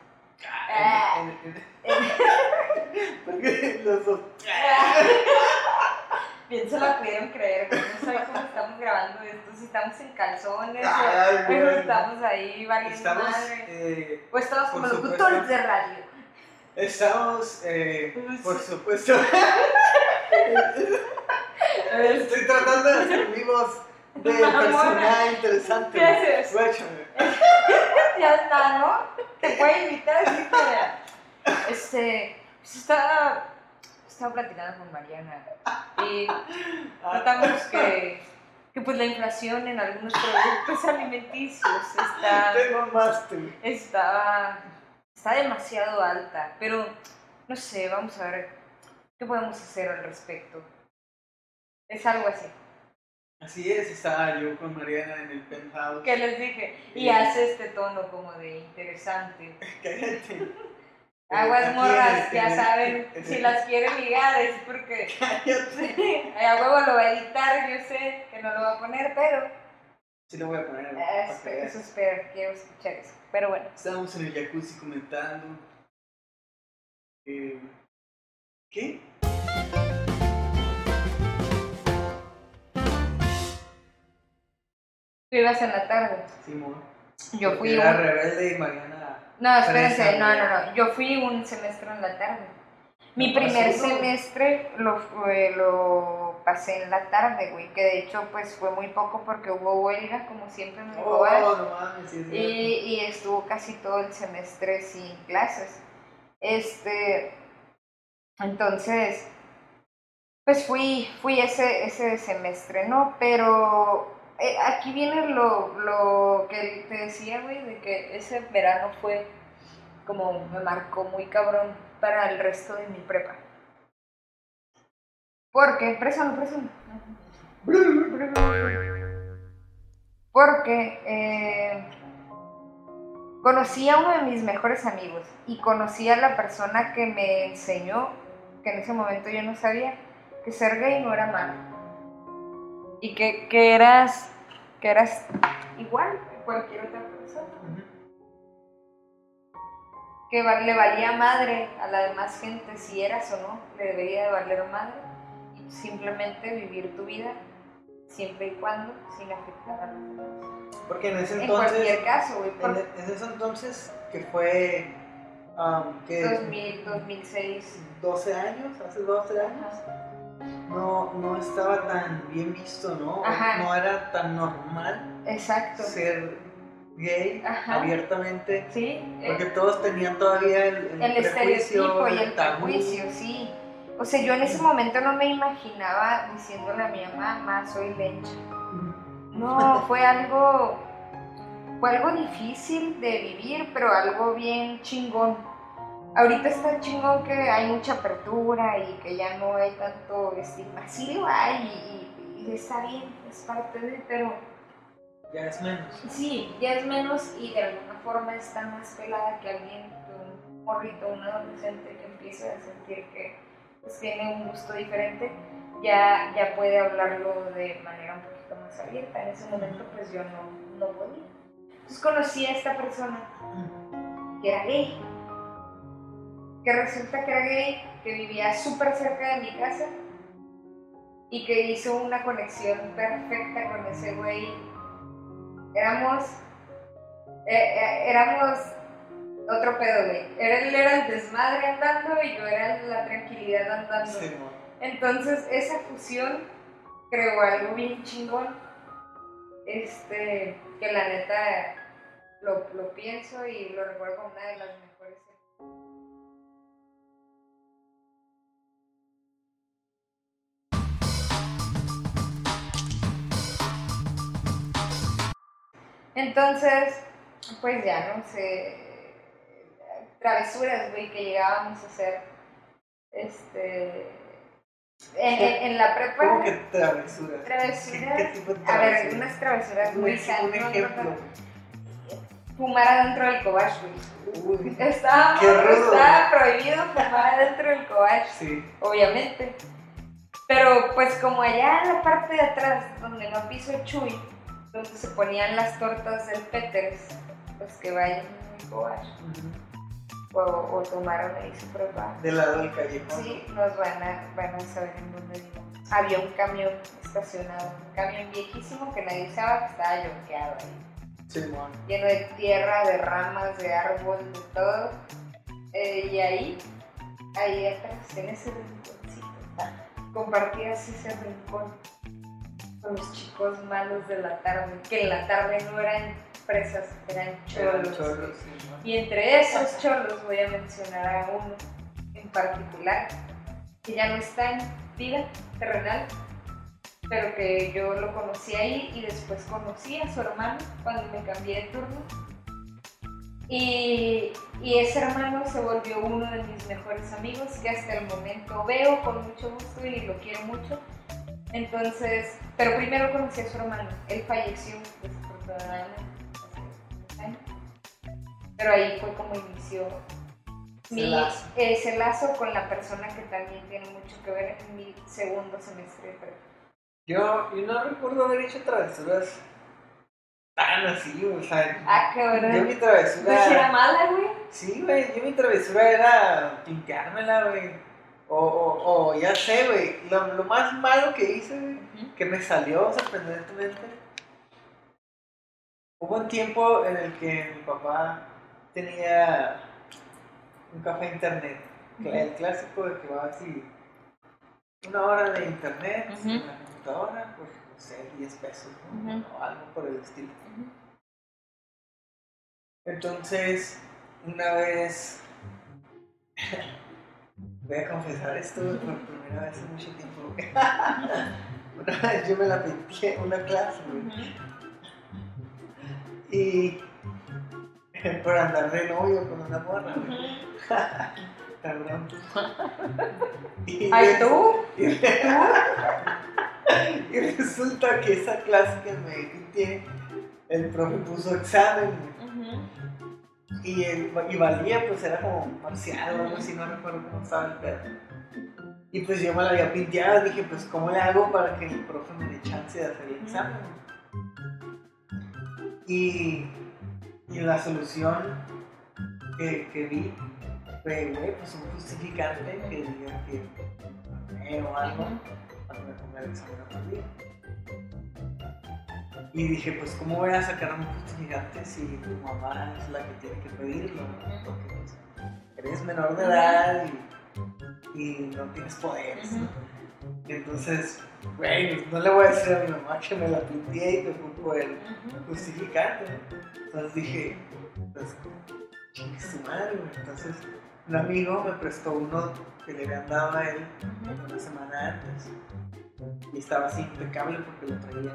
Ah. 0.70 1.22
En- 1.22 1.30
en- 1.50 1.64
en- 1.84 2.12
Porque 3.26 3.82
los 3.86 4.06
dos. 4.06 4.20
Bien 6.50 6.70
se 6.70 6.78
lo 6.78 6.98
pudieron 6.98 7.30
creer. 7.30 7.70
No 7.72 7.78
sé 8.12 8.20
cómo 8.26 8.40
estamos 8.40 8.78
grabando 8.80 9.22
esto. 9.24 9.52
Si 9.58 9.64
estamos 9.66 9.98
en 10.02 10.10
calzones 10.10 10.86
Ay, 10.86 11.36
o, 11.38 11.42
o 11.42 11.46
güey. 11.46 11.80
estamos 11.80 12.22
ahí 12.24 12.66
valiendo 12.66 12.98
Estamos. 12.98 13.24
madre. 13.24 13.66
eh, 13.70 14.28
O 14.32 14.38
estamos 14.38 14.70
como 14.72 14.88
por 14.90 14.94
locutores 15.04 15.48
de 15.48 15.58
radio. 15.58 16.04
Estamos. 16.76 17.62
eh, 17.66 18.14
por 18.44 18.60
supuesto. 18.60 19.14
Estoy 21.94 22.46
tratando 22.48 22.90
de 22.90 23.04
hacer 23.04 23.26
vivos 23.28 23.82
de 24.16 24.34
Mamona. 24.34 24.60
persona 24.60 25.32
interesante. 25.32 25.98
¿Qué 26.00 26.06
haces? 26.06 26.56
Ya 28.20 28.36
está, 28.36 28.78
¿no? 28.78 29.00
Te 29.42 29.50
puede 29.58 29.86
invitar 29.90 30.18
así 30.26 30.44
que. 30.44 31.72
Este. 31.74 32.36
Pues 32.62 32.76
estaba. 32.76 33.46
Estaba 34.08 34.34
platicando 34.34 34.78
con 34.78 34.92
Mariana. 34.92 35.44
Y 36.06 36.28
notamos 37.02 37.62
que. 37.64 38.22
Que 38.74 38.82
pues 38.82 38.98
la 38.98 39.06
inflación 39.06 39.68
en 39.68 39.80
algunos 39.80 40.14
productos 40.14 40.86
alimenticios 40.90 41.86
está. 41.90 42.54
Te 42.54 42.70
mamaste. 42.76 43.58
Está. 43.64 44.60
Está 45.16 45.34
demasiado 45.34 46.02
alta. 46.02 46.54
Pero. 46.60 46.88
No 47.48 47.56
sé, 47.56 47.90
vamos 47.90 48.18
a 48.20 48.30
ver. 48.30 48.50
¿Qué 49.18 49.26
podemos 49.26 49.56
hacer 49.56 49.90
al 49.90 50.04
respecto? 50.04 50.62
Es 51.90 52.06
algo 52.06 52.28
así. 52.28 52.48
Así 53.42 53.72
es, 53.72 53.90
estaba 53.92 54.40
yo 54.40 54.58
con 54.58 54.76
Mariana 54.76 55.22
en 55.24 55.32
el 55.32 55.42
penthouse. 55.42 56.04
¿Qué 56.04 56.16
les 56.18 56.40
dije? 56.40 56.76
Y 56.96 57.02
Sí. 57.02 57.10
hace 57.10 57.52
este 57.52 57.70
tono 57.70 58.10
como 58.10 58.32
de 58.34 58.60
interesante. 58.60 59.56
Cállate. 59.84 60.52
Aguas 61.30 61.74
morras, 61.74 62.32
ya 62.32 62.56
saben, 62.56 63.08
en 63.16 63.26
si 63.26 63.40
las 63.40 63.66
quieren 63.66 64.00
ligar 64.00 64.40
es 64.40 64.56
porque 64.66 65.08
Cállate. 65.20 66.34
a 66.38 66.56
huevo 66.62 66.80
lo 66.86 66.94
va 66.96 67.02
a 67.02 67.14
editar, 67.14 67.70
yo 67.70 67.84
sé 67.86 68.26
que 68.30 68.42
no 68.42 68.54
lo 68.54 68.62
va 68.62 68.74
a 68.74 68.80
poner, 68.80 69.14
pero 69.16 69.50
Sí 70.30 70.38
lo 70.38 70.48
voy 70.48 70.58
a 70.60 70.68
poner. 70.68 70.96
eh, 70.96 71.32
que 71.44 71.64
eso 71.64 71.80
espero, 71.80 72.24
quiero 72.34 72.54
escuchar 72.54 72.94
eso. 72.94 73.14
Pero 73.32 73.50
bueno, 73.50 73.66
Estábamos 73.76 74.16
en 74.16 74.28
el 74.28 74.34
jacuzzi 74.34 74.80
comentando. 74.80 75.58
eh, 77.26 77.60
¿Qué? 78.74 79.00
tú 85.30 85.38
ibas 85.38 85.62
en 85.62 85.70
la 85.72 85.88
tarde, 85.88 86.24
Simón. 86.46 86.76
yo 87.34 87.50
Porque 87.58 87.60
fui 87.60 87.74
Era 87.74 87.92
un... 87.92 87.98
rebelde 87.98 88.56
y 88.56 88.58
Mariana. 88.60 89.20
No, 89.40 89.58
espérense, 89.58 90.20
no, 90.20 90.36
no, 90.36 90.50
no, 90.50 90.76
yo 90.76 90.88
fui 90.94 91.18
un 91.18 91.46
semestre 91.46 91.90
en 91.92 92.02
la 92.02 92.18
tarde. 92.18 92.46
Mi 93.16 93.32
primer 93.34 93.74
semestre 93.74 94.72
lo, 94.78 94.98
fue- 94.98 95.52
lo 95.56 96.42
pasé 96.46 96.84
en 96.84 96.90
la 96.90 97.10
tarde, 97.12 97.52
güey, 97.52 97.72
que 97.74 97.82
de 97.84 98.00
hecho 98.00 98.28
pues 98.32 98.56
fue 98.56 98.72
muy 98.72 98.88
poco 98.88 99.22
porque 99.24 99.52
hubo 99.52 99.82
huelga, 99.82 100.26
como 100.28 100.50
siempre 100.50 100.82
en 100.82 100.90
el 100.92 100.98
Oh, 101.00 101.04
Cobach. 101.20 101.42
no 101.58 101.70
mames, 101.70 102.10
sí 102.10 102.26
y 102.32 103.00
estuvo 103.06 103.46
casi 103.46 103.74
todo 103.76 104.00
el 104.00 104.12
semestre 104.14 104.82
sin 104.82 105.16
clases. 105.26 105.80
Este, 106.42 107.34
entonces, 108.40 109.28
pues 110.46 110.66
fui, 110.66 111.08
fui 111.22 111.40
ese, 111.40 111.86
ese 111.86 112.18
semestre, 112.18 112.88
¿no? 112.88 113.16
Pero 113.20 114.08
eh, 114.40 114.58
aquí 114.66 114.94
viene 114.94 115.28
lo, 115.30 115.80
lo 115.80 116.48
que 116.50 116.86
te 116.90 116.98
decía, 116.98 117.42
güey, 117.42 117.64
de 117.66 117.80
que 117.80 118.18
ese 118.18 118.40
verano 118.52 118.92
fue 119.02 119.26
como 120.06 120.48
me 120.50 120.60
marcó 120.60 121.06
muy 121.06 121.26
cabrón 121.28 121.68
para 122.00 122.30
el 122.32 122.40
resto 122.40 122.76
de 122.76 122.88
mi 122.88 123.00
prepa. 123.00 123.36
Porque, 125.52 125.96
preso, 126.00 126.24
preso. 126.36 126.60
Porque 130.32 131.00
eh, 131.06 131.86
conocí 133.44 133.88
a 133.88 133.98
uno 133.98 134.12
de 134.18 134.22
mis 134.24 134.44
mejores 134.44 134.86
amigos 134.86 135.28
y 135.46 135.62
conocí 135.62 136.10
a 136.10 136.18
la 136.18 136.36
persona 136.36 136.94
que 136.94 137.06
me 137.06 137.46
enseñó, 137.46 138.10
que 138.64 138.72
en 138.72 138.80
ese 138.80 138.94
momento 138.94 139.30
yo 139.30 139.44
no 139.44 139.56
sabía, 139.56 139.96
que 140.44 140.52
ser 140.52 140.80
gay 140.80 141.04
no 141.04 141.14
era 141.14 141.28
malo. 141.28 141.54
Y 143.02 143.14
que, 143.16 143.48
que 143.50 143.76
eras, 143.76 144.32
que 144.80 144.90
eras 144.90 145.26
igual 145.78 146.20
que 146.30 146.36
cualquier 146.46 146.86
otra 146.86 147.02
persona. 147.02 147.48
Que 150.32 150.42
le 150.42 150.74
valía 150.76 151.12
madre 151.12 151.70
a 151.80 151.88
la 151.88 152.08
demás 152.08 152.40
gente 152.40 152.78
si 152.78 153.04
eras 153.04 153.32
o 153.34 153.42
no, 153.42 153.60
le 153.78 153.84
debería 153.86 154.26
de 154.26 154.32
valer 154.32 154.64
madre. 154.72 154.94
Y 155.56 155.70
simplemente 155.70 156.56
vivir 156.56 156.96
tu 156.96 157.06
vida 157.06 157.34
siempre 158.08 158.48
y 158.48 158.52
cuando 158.52 158.94
sin 159.18 159.32
afectar 159.32 159.80
a 159.80 159.92
los 159.92 160.04
demás. 160.10 160.28
Porque 160.88 161.12
en 161.12 161.18
ese 161.18 161.36
En 161.36 161.42
entonces. 161.42 161.72
cualquier 161.72 162.04
caso, 162.04 162.38
güey, 162.40 162.50
En, 162.50 162.58
por 162.58 162.72
en 162.72 163.12
ese 163.12 163.26
entonces, 163.26 163.94
que 164.12 164.20
fue. 164.22 165.03
Um, 165.58 166.06
que 166.08 166.24
2000, 166.24 166.86
2006. 166.86 167.80
12 168.02 168.34
años, 168.34 168.82
hace 168.86 169.00
12 169.02 169.40
años, 169.40 169.74
no, 170.70 171.14
no 171.14 171.38
estaba 171.38 171.88
tan 171.88 172.24
bien 172.30 172.54
visto, 172.54 172.96
¿no? 172.96 173.24
Ajá. 173.26 173.60
No 173.64 173.74
era 173.74 174.12
tan 174.12 174.36
normal 174.36 175.22
Exacto. 175.26 175.84
ser 175.84 176.38
gay 176.98 177.44
Ajá. 177.48 177.76
abiertamente. 177.76 178.66
Sí, 178.72 179.02
Porque 179.26 179.44
eh, 179.44 179.52
todos 179.56 179.82
tenían 179.82 180.18
todavía 180.18 180.66
el, 180.66 180.76
el, 180.76 181.02
el 181.02 181.14
prejuicio, 181.32 181.56
estereotipo 181.56 182.08
y 182.10 182.18
el 182.18 182.36
tabú. 182.36 182.64
prejuicio, 182.66 183.04
sí. 183.12 183.50
O 184.00 184.06
sea, 184.06 184.22
yo 184.22 184.34
en 184.34 184.44
ese 184.44 184.62
momento 184.62 185.00
no 185.02 185.14
me 185.14 185.28
imaginaba 185.28 186.28
diciéndole 186.34 186.84
a 186.84 186.88
mi 186.90 187.06
mamá, 187.06 187.40
mamá, 187.40 187.68
soy 187.68 187.94
lencha. 187.94 188.32
No, 189.32 189.84
fue 189.88 190.06
algo, 190.06 190.78
fue 191.84 191.98
algo 191.98 192.12
difícil 192.14 193.02
de 193.02 193.12
vivir, 193.24 193.70
pero 193.74 193.92
algo 193.92 194.36
bien 194.36 194.82
chingón. 194.84 195.36
Ahorita 196.16 196.48
está 196.48 196.80
chingón 196.80 197.26
que 197.26 197.34
hay 197.34 197.74
mucha 197.74 197.96
apertura 197.96 198.78
y 198.78 198.94
que 199.04 199.18
ya 199.18 199.38
no 199.38 199.54
hay 199.58 199.72
tanto 199.72 200.34
estigma. 200.38 200.88
Sí 200.88 201.14
lo 201.14 201.26
hay 201.26 202.10
y, 202.38 202.42
y 202.42 202.56
está 202.56 202.88
bien, 202.88 203.04
es 203.30 203.40
parte 203.40 203.80
de, 203.80 204.02
pero 204.08 204.34
Ya 205.34 205.48
es 205.48 205.62
menos. 205.62 205.94
Sí, 206.08 206.56
ya 206.62 206.76
es 206.76 206.86
menos 206.86 207.36
y 207.38 207.54
de 207.54 207.64
alguna 207.64 208.00
forma 208.00 208.34
está 208.34 208.62
más 208.62 208.96
pelada 208.98 209.42
que 209.42 209.50
alguien, 209.50 209.92
un 210.48 210.64
morrito, 210.64 211.10
un 211.10 211.22
adolescente 211.22 211.98
que 211.98 212.06
empiece 212.06 212.50
a 212.50 212.62
sentir 212.62 213.04
que 213.14 213.36
pues, 213.82 214.00
tiene 214.00 214.36
un 214.36 214.48
gusto 214.48 214.72
diferente, 214.72 215.30
ya, 215.84 216.34
ya 216.34 216.56
puede 216.56 216.80
hablarlo 216.80 217.52
de 217.54 217.82
manera 217.84 218.14
un 218.14 218.22
poquito 218.22 218.56
más 218.56 218.80
abierta. 218.80 219.22
En 219.22 219.28
ese 219.34 219.50
momento 219.50 219.84
pues 219.94 220.14
yo 220.14 220.24
no, 220.24 220.78
no 220.80 220.88
podía. 220.94 221.33
Entonces 221.84 222.00
conocí 222.02 222.46
a 222.46 222.52
esta 222.52 222.76
persona 222.78 223.20
que 224.42 224.50
era 224.54 224.66
gay, 224.66 225.02
que 226.64 226.74
resulta 226.74 227.26
que 227.26 227.32
era 227.32 227.46
gay, 227.46 227.82
que 228.04 228.14
vivía 228.14 228.54
súper 228.54 228.96
cerca 228.96 229.36
de 229.36 229.42
mi 229.42 229.58
casa 229.58 229.86
y 231.30 231.46
que 231.46 231.72
hizo 231.72 232.04
una 232.04 232.24
conexión 232.24 232.80
perfecta 232.96 233.70
con 233.70 233.86
ese 233.88 234.16
güey 234.16 234.74
éramos, 235.74 236.24
eh, 237.48 237.56
eh, 237.56 238.10
éramos 238.10 238.60
otro 239.50 239.78
pedo, 239.78 240.06
güey. 240.06 240.26
Él 240.40 240.76
era 240.76 241.06
el 241.06 241.12
desmadre 241.12 241.68
andando 241.68 242.24
y 242.24 242.38
yo 242.38 242.46
era 242.46 242.82
la 242.84 243.06
tranquilidad 243.06 243.72
andando. 243.72 244.12
Sí. 244.12 244.34
Entonces, 244.80 245.48
esa 245.52 245.80
fusión 245.80 246.44
creó 247.10 247.42
algo 247.42 247.76
bien 247.76 248.04
chingón. 248.04 248.63
Este, 249.66 250.56
que 250.80 250.92
la 250.92 251.08
neta 251.08 251.76
lo, 252.42 252.94
pienso 252.94 253.48
y 253.48 253.70
lo 253.70 253.86
recuerdo 253.86 254.18
como 254.18 254.32
una 254.32 254.48
de 254.48 254.58
las 254.58 254.70
mejores. 254.80 255.18
Entonces, 266.16 267.06
pues 267.62 267.84
ya 267.84 268.16
no 268.16 268.24
sé, 268.24 268.78
travesuras, 270.20 270.92
güey, 270.92 271.12
que 271.12 271.24
llegábamos 271.24 271.84
a 271.84 271.88
hacer, 271.88 272.22
este, 273.12 274.23
en, 275.16 275.34
en- 275.34 275.64
en 275.72 275.78
la 275.78 275.96
prepa. 275.96 276.28
¿Cómo 276.28 276.44
que 276.44 276.52
travesuras? 276.72 277.44
Travesuras. 277.46 278.02
¿Qué, 278.18 278.18
qué 278.18 278.24
tipo 278.34 278.54
de 278.54 278.60
A 278.62 278.64
travesuras? 278.66 279.04
ver, 279.06 279.14
unas 279.16 279.40
travesuras 279.40 279.96
Un, 279.96 280.02
muy 280.02 280.12
un 280.12 280.20
sanas. 280.20 280.56
ejemplo. 280.56 281.16
Fumar 282.58 282.88
adentro 282.88 283.26
del 283.32 283.44
cobach, 283.44 283.74
güey. 283.82 284.60
Uy, 284.60 284.76
Estaba, 284.80 285.40
Qué 285.40 285.52
rudo. 285.54 285.94
estaba 285.94 286.30
prohibido 286.32 286.84
fumar 286.94 287.34
adentro 287.36 287.70
del 287.70 287.86
cobach, 287.88 288.28
sí. 288.38 288.64
obviamente. 288.80 289.56
Pero 290.48 290.94
pues 290.94 291.16
como 291.16 291.42
allá 291.42 291.82
en 291.84 291.94
la 291.96 292.02
parte 292.04 292.34
de 292.36 292.42
atrás, 292.42 292.86
donde 293.02 293.30
no 293.32 293.48
piso 293.50 293.72
el 293.74 293.84
chuy, 293.86 294.20
donde 294.72 294.90
se 294.90 295.08
ponían 295.10 295.56
las 295.56 295.80
tortas 295.80 296.28
del 296.28 296.42
Peters, 296.42 297.02
pues 297.58 297.74
que 297.78 297.92
vayan 297.92 298.20
en 298.20 298.26
el 298.62 298.70
cobach. 298.70 299.04
Ujú. 299.04 299.73
O, 300.34 300.42
o 300.42 300.84
tomaron 300.84 301.36
ahí 301.36 301.54
su 301.60 301.68
prueba. 301.68 302.18
Del 302.22 302.38
lado 302.38 302.58
del 302.58 302.74
callejón. 302.74 303.24
Sí, 303.24 303.44
nos 303.50 303.78
van 303.78 304.04
a, 304.04 304.34
van 304.36 304.56
a 304.56 304.60
saber 304.60 304.94
en 304.98 305.12
dónde 305.12 305.40
vivo. 305.40 305.64
Había 305.92 306.20
un 306.20 306.32
camión 306.34 306.74
estacionado, 307.04 307.72
un 307.88 307.96
camión 307.96 308.32
viejísimo 308.32 308.94
que 308.94 309.04
nadie 309.04 309.30
usaba, 309.30 309.60
que 309.60 309.72
estaba 309.74 310.04
yonqueado 310.04 310.56
ahí. 310.60 310.94
Simón. 311.28 311.72
lleno 311.88 312.06
de 312.08 312.30
tierra, 312.38 312.86
de 312.86 312.98
ramas, 312.98 313.58
de 313.58 313.74
árbol, 313.74 314.18
de 314.34 314.40
todo. 314.54 314.92
Eh, 315.74 316.10
y 316.12 316.20
ahí, 316.20 316.58
ahí 317.36 317.68
atrás, 317.68 318.18
en 318.18 318.30
ese 318.30 318.52
rinconcito, 318.52 319.28
compartías 320.14 320.88
ese 320.90 321.10
rincón 321.16 321.74
con 322.82 322.96
los 322.96 323.12
chicos 323.14 323.64
malos 323.66 324.08
de 324.08 324.20
la 324.20 324.40
tarde, 324.40 324.80
que 324.88 325.04
en 325.04 325.10
la 325.10 325.26
tarde 325.26 325.58
no 325.72 325.80
eran 325.80 326.14
presas, 326.46 326.86
eran 327.08 327.36
Eran 327.56 327.84
cholos. 327.96 328.38
Y 328.84 328.98
entre 328.98 329.42
esos 329.42 329.78
cholos 329.80 330.24
voy 330.26 330.40
a 330.40 330.50
mencionar 330.50 331.16
a 331.16 331.30
uno 331.32 331.56
en 332.14 332.28
particular, 332.30 333.08
que 333.82 333.94
ya 333.94 334.10
no 334.10 334.16
está 334.16 334.52
en 334.52 334.60
vida 334.98 335.26
terrenal, 335.60 336.06
pero 337.10 337.36
que 337.36 337.72
yo 337.74 337.94
lo 337.94 338.14
conocí 338.14 338.56
ahí 338.56 338.92
y 338.96 339.02
después 339.02 339.44
conocí 339.50 340.02
a 340.02 340.14
su 340.14 340.22
hermano 340.22 340.60
cuando 340.84 341.04
me 341.12 341.24
cambié 341.24 341.64
de 341.64 341.68
turno. 341.70 342.02
Y, 343.50 344.32
y 344.62 344.80
ese 344.80 345.00
hermano 345.00 345.44
se 345.48 345.60
volvió 345.60 346.00
uno 346.00 346.30
de 346.32 346.44
mis 346.44 346.66
mejores 346.68 347.12
amigos 347.14 347.50
que 347.62 347.70
hasta 347.70 347.96
el 347.96 348.08
momento 348.08 348.64
veo 348.66 349.02
con 349.04 349.22
mucho 349.24 349.52
gusto 349.52 349.86
y 349.86 350.02
lo 350.02 350.18
quiero 350.20 350.42
mucho. 350.46 350.80
Entonces, 351.52 352.40
pero 352.58 352.76
primero 352.78 353.12
conocí 353.12 353.42
a 353.42 353.50
su 353.50 353.58
hermano. 353.58 353.90
Él 354.08 354.24
falleció 354.24 354.76
desafortunadamente. 355.02 356.13
Pero 358.58 358.72
ahí 358.72 359.00
fue 359.00 359.14
como 359.16 359.34
inició 359.36 359.88
Ese 360.84 360.96
mi, 360.96 361.02
lazo. 361.08 361.46
ese 361.56 361.98
lazo 361.98 362.34
con 362.38 362.54
la 362.54 362.70
persona 362.70 363.08
que 363.08 363.22
también 363.24 363.68
tiene 363.70 363.90
mucho 363.90 364.16
que 364.24 364.32
ver 364.32 364.58
en 364.60 364.76
mi 364.76 364.96
segundo 365.08 365.60
semestre 365.60 366.10
de 366.10 366.14
prepa. 366.18 366.38
Yo, 367.08 367.52
yo 367.56 367.66
no 367.68 367.84
recuerdo 367.84 368.26
haber 368.26 368.42
hecho 368.42 368.62
travesuras 368.64 369.40
tan 370.56 370.86
así, 370.88 371.26
o 371.26 371.42
sea. 371.44 371.84
Ah, 371.88 372.12
qué 372.14 372.22
Yo 372.22 372.64
mi 372.64 372.76
Pues 372.76 372.82
era 372.84 373.20
travesura. 373.26 373.72
mala, 373.72 374.06
güey. 374.12 374.28
Sí, 374.52 374.82
güey, 374.84 375.14
yo 375.16 375.24
mi 375.24 375.32
travesura 375.34 375.90
era 375.92 376.64
pinteármela, 376.64 377.50
güey. 377.50 377.72
O, 378.30 378.38
o, 378.38 379.08
o 379.16 379.20
ya 379.20 379.36
sé, 379.36 379.68
güey. 379.68 380.10
Lo, 380.10 380.34
lo 380.36 380.44
más 380.46 380.74
malo 380.74 381.14
que 381.14 381.24
hice, 381.24 381.60
güey, 381.60 381.80
que 382.16 382.26
me 382.26 382.40
salió 382.42 382.94
sorprendentemente. 382.94 383.82
Hubo 386.00 386.18
un 386.18 386.28
tiempo 386.28 386.86
en 386.86 386.98
el 386.98 387.14
que 387.20 387.52
mi 387.56 387.62
papá 387.64 388.22
tenía 388.74 389.62
un 390.74 390.82
café 390.82 391.14
internet. 391.14 391.58
El 392.04 392.34
clásico 392.34 392.84
de 392.90 393.00
que 393.00 393.08
va 393.08 393.26
así. 393.26 393.64
Una 394.88 395.02
hora 395.02 395.30
de 395.32 395.46
internet 395.46 396.10
en 396.26 396.48
la 396.48 396.58
computadora, 396.58 397.36
pues 397.38 397.50
no 397.50 397.80
sé, 397.80 398.10
10 398.18 398.36
pesos. 398.36 398.72
O 399.34 399.44
algo 399.44 399.66
por 399.74 399.88
el 399.88 399.98
estilo. 399.98 400.30
Entonces, 402.86 403.80
una 404.26 404.54
vez. 404.56 405.22
Voy 407.38 407.78
a 407.78 407.90
confesar 407.90 408.38
esto 408.38 408.62
por 408.62 408.98
primera 409.06 409.50
vez 409.50 409.58
en 409.58 409.72
mucho 409.72 409.90
tiempo. 409.96 410.36
una 411.80 412.00
vez 412.02 412.28
yo 412.28 412.36
me 412.36 412.46
la 412.46 412.62
pinté 412.64 413.16
en 413.16 413.22
una 413.22 413.46
clase. 413.46 413.82
Y. 416.32 416.82
por 418.24 418.38
andar 418.38 418.72
de 418.72 418.90
novio 418.90 419.28
con 419.30 419.42
una 419.42 419.60
morra. 419.60 419.96
Cabrón. 421.62 422.08
Ay, 423.94 424.08
tú. 424.20 424.56
y, 424.78 425.00
y 427.16 427.20
resulta 427.38 428.02
que 428.02 428.14
esa 428.22 428.42
clase 428.42 428.82
que 428.84 428.92
me 428.94 429.16
pinté, 429.32 429.86
el 430.50 430.70
profe 430.70 430.98
puso 430.98 431.36
examen. 431.36 431.92
Y, 433.64 433.84
el- 433.84 434.12
y 434.30 434.36
valía, 434.36 434.86
pues 434.88 435.04
era 435.04 435.22
como 435.22 435.46
parcial 435.62 436.20
o 436.20 436.24
algo 436.24 436.38
así, 436.38 436.54
no 436.54 436.66
recuerdo 436.66 437.02
cómo 437.10 437.24
estaba 437.24 437.46
el 437.46 437.54
pedo. 437.54 437.80
Y 438.92 439.02
pues 439.02 439.22
yo 439.22 439.34
me 439.34 439.44
la 439.44 439.50
había 439.52 439.72
pinteado, 439.72 440.22
dije, 440.26 440.44
pues 440.44 440.66
¿cómo 440.66 440.92
le 440.92 441.00
hago 441.00 441.32
para 441.32 441.56
que 441.58 441.68
el 441.68 441.80
profe 441.86 442.14
me 442.16 442.28
dé 442.28 442.42
chance 442.42 442.78
de 442.80 442.86
hacer 442.88 443.06
el 443.08 443.16
examen? 443.24 443.56
Y, 445.88 446.46
y 447.34 447.40
la 447.40 447.58
solución 447.58 448.36
que, 449.38 449.68
que 449.74 449.88
vi 449.88 450.14
fue, 450.84 451.14
güey, 451.14 451.36
pues 451.38 451.56
un 451.56 451.72
justificante 451.72 452.62
que 452.70 452.76
diga 452.76 453.26
que 453.26 454.62
o 454.62 454.78
algo 454.78 455.08
para 455.68 455.80
que 455.80 455.86
me 455.86 455.94
ponga 455.94 456.20
el 456.20 456.30
examen 456.30 456.62
otro 456.62 456.82
día. 456.92 457.02
Y 459.34 459.48
dije, 459.48 459.72
pues, 459.74 459.96
¿cómo 459.96 460.18
voy 460.18 460.32
a 460.32 460.44
sacar 460.44 460.74
un 460.74 460.86
justificante 460.86 461.66
si 461.66 461.88
tu 462.04 462.10
mamá 462.24 462.76
es 462.78 462.90
la 462.90 463.00
que 463.00 463.14
tiene 463.16 463.40
que 463.40 463.50
pedirlo? 463.50 464.02
¿no? 464.04 464.44
Porque 464.46 464.76
pues, 464.76 464.98
eres 465.58 465.84
menor 465.86 466.16
de 466.16 466.26
edad 466.26 466.86
y, 467.96 468.00
y 468.00 468.36
no 468.36 468.44
tienes 468.52 468.76
poderes. 468.76 469.32
¿no? 469.32 469.48
Entonces, 470.28 471.02
güey, 471.38 471.86
no 471.92 472.00
le 472.00 472.10
voy 472.10 472.26
a 472.26 472.30
decir 472.30 472.54
a 472.54 472.60
mi 472.64 472.72
mamá 472.72 473.00
que 473.00 473.16
me 473.16 473.28
la 473.28 473.42
pinté 473.42 474.00
y 474.00 474.04
que 474.04 474.10
ocupo 474.12 474.54
el 474.54 474.78
justificante. 475.28 476.06
Entonces 476.66 476.94
dije, 476.94 477.38
pues, 477.94 478.16
chingue 478.94 479.20
su 479.20 479.40
madre, 479.42 479.76
güey. 479.76 479.90
Entonces, 479.98 480.36
un 480.88 480.96
amigo 480.96 481.44
me 481.44 481.52
prestó 481.54 481.94
uno 481.94 482.32
que 482.66 482.74
le 482.74 482.86
habían 482.86 483.08
dado 483.08 483.38
a 483.38 483.50
él 483.50 483.58
una 484.26 484.40
semana 484.40 484.94
antes. 484.94 485.32
Y 486.34 486.40
estaba 486.40 486.68
así 486.68 486.82
impecable 486.82 487.40
porque 487.40 487.74
lo 487.74 487.80
traía. 487.82 488.14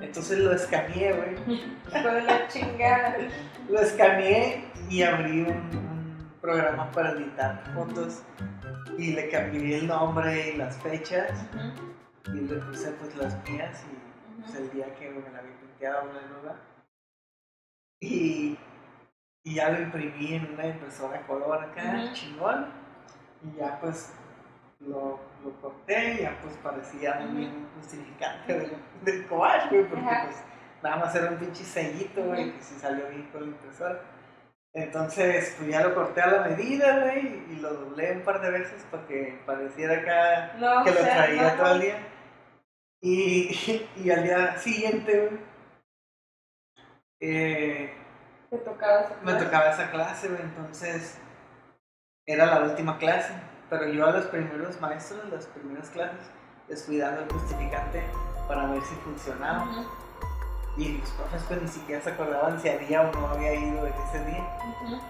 Entonces 0.00 0.38
lo 0.40 0.52
escaneé, 0.52 1.12
güey. 1.12 1.60
De 2.02 2.22
la 2.22 2.48
chingada. 2.48 3.16
Lo 3.68 3.80
escaneé 3.80 4.64
y 4.90 5.02
abrí 5.02 5.42
un, 5.42 5.91
un 6.42 6.50
programa 6.50 6.90
para 6.90 7.12
editar 7.12 7.62
fotos 7.72 8.22
y 8.98 9.12
le 9.12 9.28
cambié 9.28 9.78
el 9.78 9.86
nombre 9.86 10.50
y 10.50 10.56
las 10.56 10.76
fechas 10.78 11.46
y 12.26 12.40
le 12.40 12.56
puse 12.56 12.90
pues 12.92 13.14
las 13.16 13.48
mías 13.48 13.84
y 13.90 14.40
pues, 14.40 14.54
el 14.56 14.70
día 14.72 14.92
que 14.96 15.08
me 15.10 15.20
la 15.30 15.38
había 15.38 15.56
pinteado 15.60 16.10
una 16.10 16.20
nueva. 16.22 16.56
Y, 18.00 18.58
y 19.44 19.54
ya 19.54 19.70
lo 19.70 19.82
imprimí 19.82 20.34
en 20.34 20.52
una 20.54 20.66
impresora 20.66 21.24
color 21.26 21.62
acá, 21.62 22.02
Ujú. 22.04 22.12
chingón. 22.12 22.66
Y 23.44 23.58
ya 23.58 23.78
pues 23.80 24.12
lo, 24.80 25.20
lo 25.44 25.50
corté 25.60 26.14
y 26.14 26.22
ya 26.22 26.38
pues 26.42 26.56
parecía 26.56 27.18
bien 27.18 27.54
un 27.54 27.68
justificante 27.76 28.52
del, 28.52 28.72
del 29.04 29.28
güey, 29.28 29.70
porque 29.70 29.94
pues 30.24 30.44
nada 30.82 30.96
más 30.96 31.14
era 31.14 31.30
un 31.30 31.36
pinche 31.36 31.62
sellito, 31.62 32.24
güey, 32.24 32.52
que 32.52 32.62
sí 32.62 32.74
salió 32.80 33.08
bien 33.08 33.28
con 33.30 33.42
la 33.42 33.46
impresora. 33.48 34.00
Entonces, 34.74 35.54
pues 35.58 35.68
ya 35.70 35.82
lo 35.86 35.94
corté 35.94 36.22
a 36.22 36.30
la 36.30 36.48
medida, 36.48 37.00
güey, 37.00 37.42
y 37.50 37.56
lo 37.56 37.74
doblé 37.74 38.12
un 38.12 38.22
par 38.22 38.40
de 38.40 38.50
veces 38.50 38.82
para 38.90 39.06
que 39.06 39.38
pareciera 39.44 39.98
acá 39.98 40.54
No, 40.58 40.82
que 40.82 40.92
lo 40.92 40.96
sea, 40.96 41.14
traía 41.14 41.54
no. 41.56 41.62
todo 41.62 41.72
el 41.74 41.80
día. 41.82 42.08
Y, 43.02 43.86
y 43.96 44.10
al 44.10 44.22
día 44.22 44.56
siguiente, 44.58 45.28
güey, 45.28 45.40
eh, 47.20 47.94
Te 48.50 48.58
tocaba 48.58 49.00
esa 49.02 49.16
me 49.22 49.34
tocaba 49.34 49.70
esa 49.70 49.90
clase, 49.90 50.28
güey, 50.28 50.40
entonces 50.42 51.18
era 52.26 52.46
la 52.46 52.60
última 52.66 52.98
clase, 52.98 53.32
pero 53.68 53.86
yo 53.88 54.06
a 54.06 54.12
los 54.12 54.26
primeros 54.26 54.80
maestros, 54.80 55.28
las 55.30 55.46
primeras 55.46 55.90
clases, 55.90 56.30
les 56.68 56.84
fui 56.86 56.98
dando 56.98 57.22
el 57.22 57.28
justificante 57.32 58.02
para 58.48 58.66
ver 58.66 58.82
si 58.82 58.94
funcionaba. 58.96 59.66
Y 60.76 60.98
los 60.98 61.10
profes 61.10 61.42
pues 61.48 61.62
ni 61.62 61.68
siquiera 61.68 62.00
se 62.02 62.10
acordaban 62.10 62.60
si 62.60 62.68
había 62.70 63.02
o 63.02 63.12
no 63.12 63.28
había 63.28 63.52
ido 63.54 63.86
en 63.86 63.92
ese 64.08 64.24
día. 64.24 64.46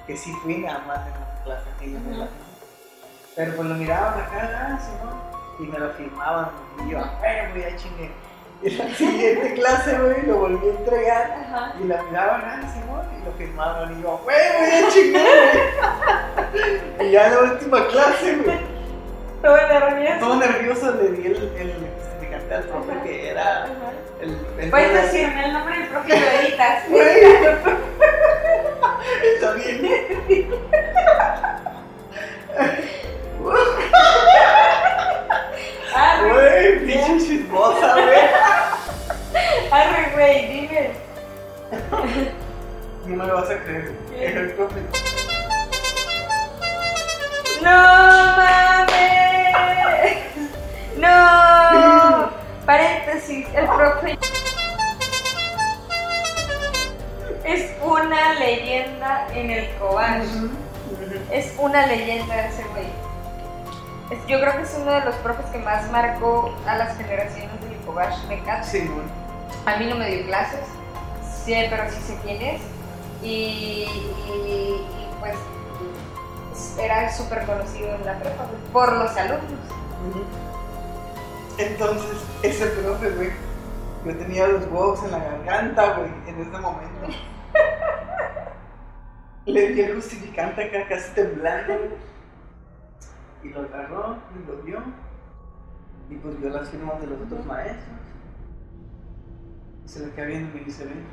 que 0.07 0.17
sí 0.17 0.33
fui 0.43 0.59
nada 0.59 0.81
más 0.87 0.99
en 1.07 1.13
la 1.13 1.45
clase 1.45 1.67
que 1.79 1.93
yo 1.93 1.99
me 2.01 2.17
la 2.17 2.29
Pero 3.37 3.57
pues 3.57 3.69
lo 3.69 3.75
miraban 3.77 4.15
acá, 4.21 4.69
ah, 4.75 4.79
sí, 4.81 4.91
¿no? 5.05 5.65
Y 5.65 5.69
me 5.69 5.79
lo 5.79 5.91
firmaban, 5.91 6.51
y 6.85 6.91
yo, 6.91 6.99
bueno, 6.99 7.51
güey, 7.53 7.63
ya 7.63 7.77
chingué. 7.77 8.11
Y 8.63 8.71
la 8.71 8.95
siguiente 8.95 9.55
clase, 9.55 9.99
güey, 9.99 10.23
lo 10.27 10.39
volví 10.39 10.67
a 10.67 10.71
entregar, 10.71 11.31
Ajá. 11.47 11.75
y 11.81 11.85
la 11.85 12.03
miraban, 12.03 12.41
ah, 12.45 12.73
Simón, 12.73 13.07
y 13.21 13.25
lo 13.25 13.33
firmaban, 13.33 13.99
y 13.99 14.03
yo, 14.03 14.19
güey, 14.25 14.37
ya 14.83 14.89
chingué, 14.89 15.23
güey. 16.53 17.09
Y 17.09 17.11
ya 17.13 17.27
en 17.29 17.35
la 17.35 17.41
última 17.53 17.87
clase, 17.89 18.37
güey, 18.37 18.59
Todo 19.41 19.57
nervioso. 19.57 20.19
todo 20.21 20.37
nervioso 20.37 20.95
le 20.97 21.09
di 21.13 21.27
el, 21.29 21.37
el 21.57 21.89
justificante 21.99 22.55
al 22.55 22.63
profe 22.65 23.01
que 23.05 23.31
era 23.31 23.65
Ajá. 23.65 23.92
El... 24.23 24.39
el 24.59 24.71
Puedes 24.71 24.93
decirme 24.93 25.45
el 25.47 25.53
nombre 25.53 25.79
del 25.79 25.89
profe 25.89 26.17
y 26.17 26.21
lo 26.21 26.27
editas. 26.27 26.85
Está 29.35 29.53
bien. 29.53 30.51
Arre, 35.95 36.31
Güey, 36.33 36.87
pinche 36.87 37.19
chismosa, 37.27 37.95
güey. 37.95 38.19
arre, 39.71 40.11
güey, 40.15 40.47
dime. 40.49 40.91
No 43.07 43.17
me 43.17 43.27
lo 43.27 43.35
vas 43.35 43.51
a 43.51 43.59
creer. 43.59 43.93
Es 44.17 44.37
el 44.37 44.53
profe. 44.53 44.81
¡No 47.63 47.71
mames! 48.37 49.53
¡No! 50.97 52.02
Paréntesis, 52.67 53.47
el 53.55 53.67
profe 53.67 54.19
es 57.45 57.73
una 57.83 58.35
leyenda 58.35 59.27
en 59.35 59.51
el 59.51 59.69
Cobach. 59.77 60.23
Es 61.31 61.53
una 61.59 61.87
leyenda 61.87 62.47
ese 62.47 62.63
güey. 62.73 62.87
Es- 64.11 64.27
Yo 64.29 64.41
creo 64.41 64.53
que 64.57 64.63
es 64.63 64.77
uno 64.81 64.93
de 64.93 65.05
los 65.05 65.15
profes 65.17 65.47
que 65.47 65.59
más 65.59 65.91
marcó 65.91 66.55
a 66.67 66.77
las 66.77 66.97
generaciones 66.97 67.61
del 67.63 67.77
Cobach. 67.85 68.17
Me 68.29 68.35
encanta. 68.39 68.63
Sí. 68.65 68.89
A 69.67 69.77
mí 69.77 69.87
no 69.87 69.97
me 69.97 70.09
dio 70.09 70.27
clases, 70.27 70.61
sí, 71.45 71.55
pero 71.69 71.91
sí 71.91 72.01
sé 72.07 72.17
quién 72.23 72.41
es. 72.43 72.61
Y, 73.23 73.29
y- 73.29 73.89
y, 74.47 74.87
pues 75.21 75.35
era 76.79 77.13
súper 77.13 77.45
conocido 77.45 77.95
en 77.97 78.05
la 78.07 78.19
prepa 78.19 78.45
por 78.73 78.93
los 78.93 79.17
alumnos. 79.17 79.61
Entonces, 81.63 82.25
ese 82.43 82.67
profe, 82.67 83.11
güey, 83.11 83.31
yo 84.05 84.17
tenía 84.17 84.49
los 84.49 84.67
huevos 84.67 85.01
en 85.05 85.13
la 85.13 85.19
garganta, 85.19 85.97
güey, 85.97 86.11
en 86.27 86.41
ese 86.41 86.59
momento. 86.59 87.07
Le 89.47 89.69
di 89.69 89.81
el 89.81 89.95
justificante 89.95 90.65
acá 90.65 90.89
casi 90.89 91.15
temblando. 91.15 91.75
Y 93.45 93.51
lo 93.51 93.61
agarró 93.61 94.17
y 94.35 94.47
lo 94.47 94.57
vio. 94.63 94.83
Y 96.11 96.17
pues 96.17 96.41
vio 96.41 96.51
las 96.51 96.69
firmas 96.69 97.01
de 97.01 97.07
los 97.07 97.21
otros 97.21 97.47
maestros. 97.47 98.01
Y 99.85 99.89
se 99.89 100.07
le 100.07 100.13
queda 100.13 100.27
viendo 100.27 100.57
y 100.57 100.61
me 100.61 100.65
dice, 100.65 100.85
ven. 100.85 101.05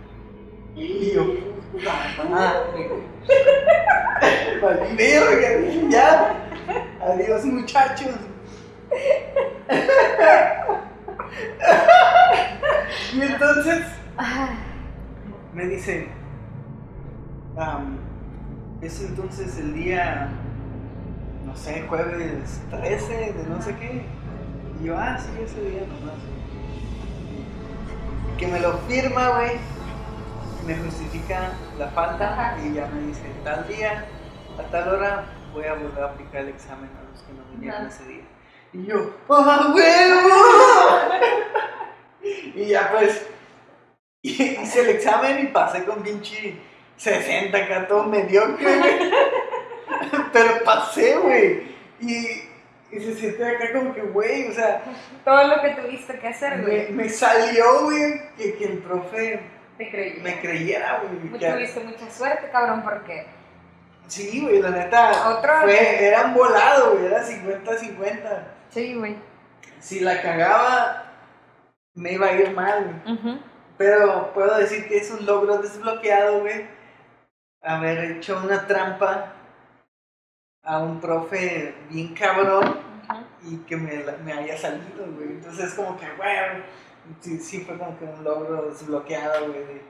Y 0.76 1.14
yo, 1.14 1.26
puta 1.72 2.24
madre. 2.28 2.90
Ya. 5.90 6.36
Adiós, 7.02 7.46
muchachos. 7.46 8.16
y 13.14 13.22
entonces 13.22 13.86
me 15.54 15.66
dice, 15.66 16.08
am, 17.58 17.98
es 18.82 19.02
entonces 19.02 19.58
el 19.58 19.74
día, 19.74 20.30
no 21.46 21.56
sé, 21.56 21.86
jueves 21.88 22.62
13 22.70 23.34
de 23.34 23.44
no 23.50 23.62
sé 23.62 23.76
qué. 23.76 24.06
Y 24.80 24.86
yo, 24.86 24.98
ah, 24.98 25.18
sí, 25.18 25.30
ese 25.44 25.62
día 25.62 25.82
nomás. 25.82 26.16
Que 28.38 28.48
me 28.48 28.60
lo 28.60 28.78
firma, 28.80 29.30
güey. 29.30 29.58
Me 30.66 30.78
justifica 30.78 31.52
la 31.78 31.88
falta 31.90 32.58
y 32.64 32.74
ya 32.74 32.88
me 32.88 33.02
dice, 33.08 33.24
tal 33.44 33.68
día, 33.68 34.06
a 34.58 34.64
tal 34.72 34.90
hora, 34.90 35.26
voy 35.54 35.66
a 35.66 35.74
volver 35.74 36.04
a 36.04 36.08
aplicar 36.08 36.42
el 36.42 36.50
examen 36.50 36.90
a 36.98 37.12
los 37.12 37.22
que 37.24 37.34
no 37.34 37.44
vinieron 37.52 37.88
ese 37.88 38.06
día. 38.06 38.24
Y 38.74 38.86
yo, 38.86 39.14
¡ah, 39.30 39.74
huevo! 39.74 40.30
y 42.56 42.66
ya 42.68 42.92
pues, 42.92 43.26
hice 44.22 44.82
el 44.82 44.90
examen 44.90 45.40
y 45.40 45.48
pasé 45.48 45.84
con 45.86 46.04
pinche 46.04 46.56
60 46.98 47.58
acá, 47.58 47.88
todo 47.88 48.04
mediocre, 48.04 48.78
güey. 48.78 49.12
Pero 50.34 50.64
pasé, 50.64 51.18
güey. 51.18 51.64
Y, 52.02 52.28
y 52.92 53.00
se 53.00 53.16
siente 53.16 53.46
acá 53.48 53.74
como 53.74 53.94
que, 53.94 54.02
güey, 54.02 54.48
o 54.48 54.54
sea, 54.54 54.84
Todo 55.26 55.48
lo 55.48 55.62
que 55.62 55.70
tuviste 55.72 56.20
que 56.20 56.28
hacer, 56.28 56.62
güey. 56.62 56.90
me 56.92 57.10
salió, 57.10 57.84
güey, 57.86 58.22
que, 58.38 58.56
que 58.56 58.66
el 58.66 58.78
profe 58.80 59.42
Te 59.78 60.20
me 60.22 60.40
creyera, 60.42 61.02
güey. 61.04 61.40
Que- 61.40 61.52
Tuviste 61.52 61.80
mucha 61.82 62.10
suerte, 62.12 62.50
cabrón, 62.52 62.84
porque 62.84 63.26
Sí, 64.08 64.42
güey, 64.42 64.60
la 64.62 64.72
neta. 64.72 65.30
Otro- 65.38 65.62
Fue, 65.62 66.08
era 66.08 66.26
un 66.26 66.34
volado, 66.34 66.94
güey, 66.94 67.06
era 67.06 67.24
50-50. 67.24 68.44
Sí, 68.70 68.96
güey. 68.96 69.18
Si 69.80 70.00
la 70.00 70.22
cagaba, 70.22 71.06
me 71.96 72.14
iba 72.14 72.28
a 72.28 72.34
ir 72.34 72.52
mal, 72.52 73.02
güey. 73.04 73.40
Pero 73.78 74.34
puedo 74.34 74.58
decir 74.58 74.88
que 74.88 74.98
es 74.98 75.12
un 75.12 75.26
logro 75.26 75.58
desbloqueado, 75.60 76.42
güey. 76.42 76.68
Haber 77.62 78.12
hecho 78.12 78.40
una 78.44 78.68
trampa 78.68 79.34
a 80.64 80.80
un 80.80 81.00
profe 81.00 81.74
bien 81.90 82.14
cabrón 82.14 82.80
y 83.44 83.58
que 83.60 83.78
me, 83.78 84.04
me 84.24 84.34
haya 84.34 84.58
salido, 84.58 85.06
güey. 85.16 85.30
Entonces, 85.30 85.74
como 85.74 85.98
que, 85.98 86.06
güey, 86.18 86.64
sí, 87.22 87.40
sí 87.40 87.62
fue 87.62 87.78
como 87.78 87.98
que 87.98 88.06
un 88.06 88.24
logro 88.24 88.70
desbloqueado, 88.70 89.48
güey, 89.48 89.66
de 89.66 89.82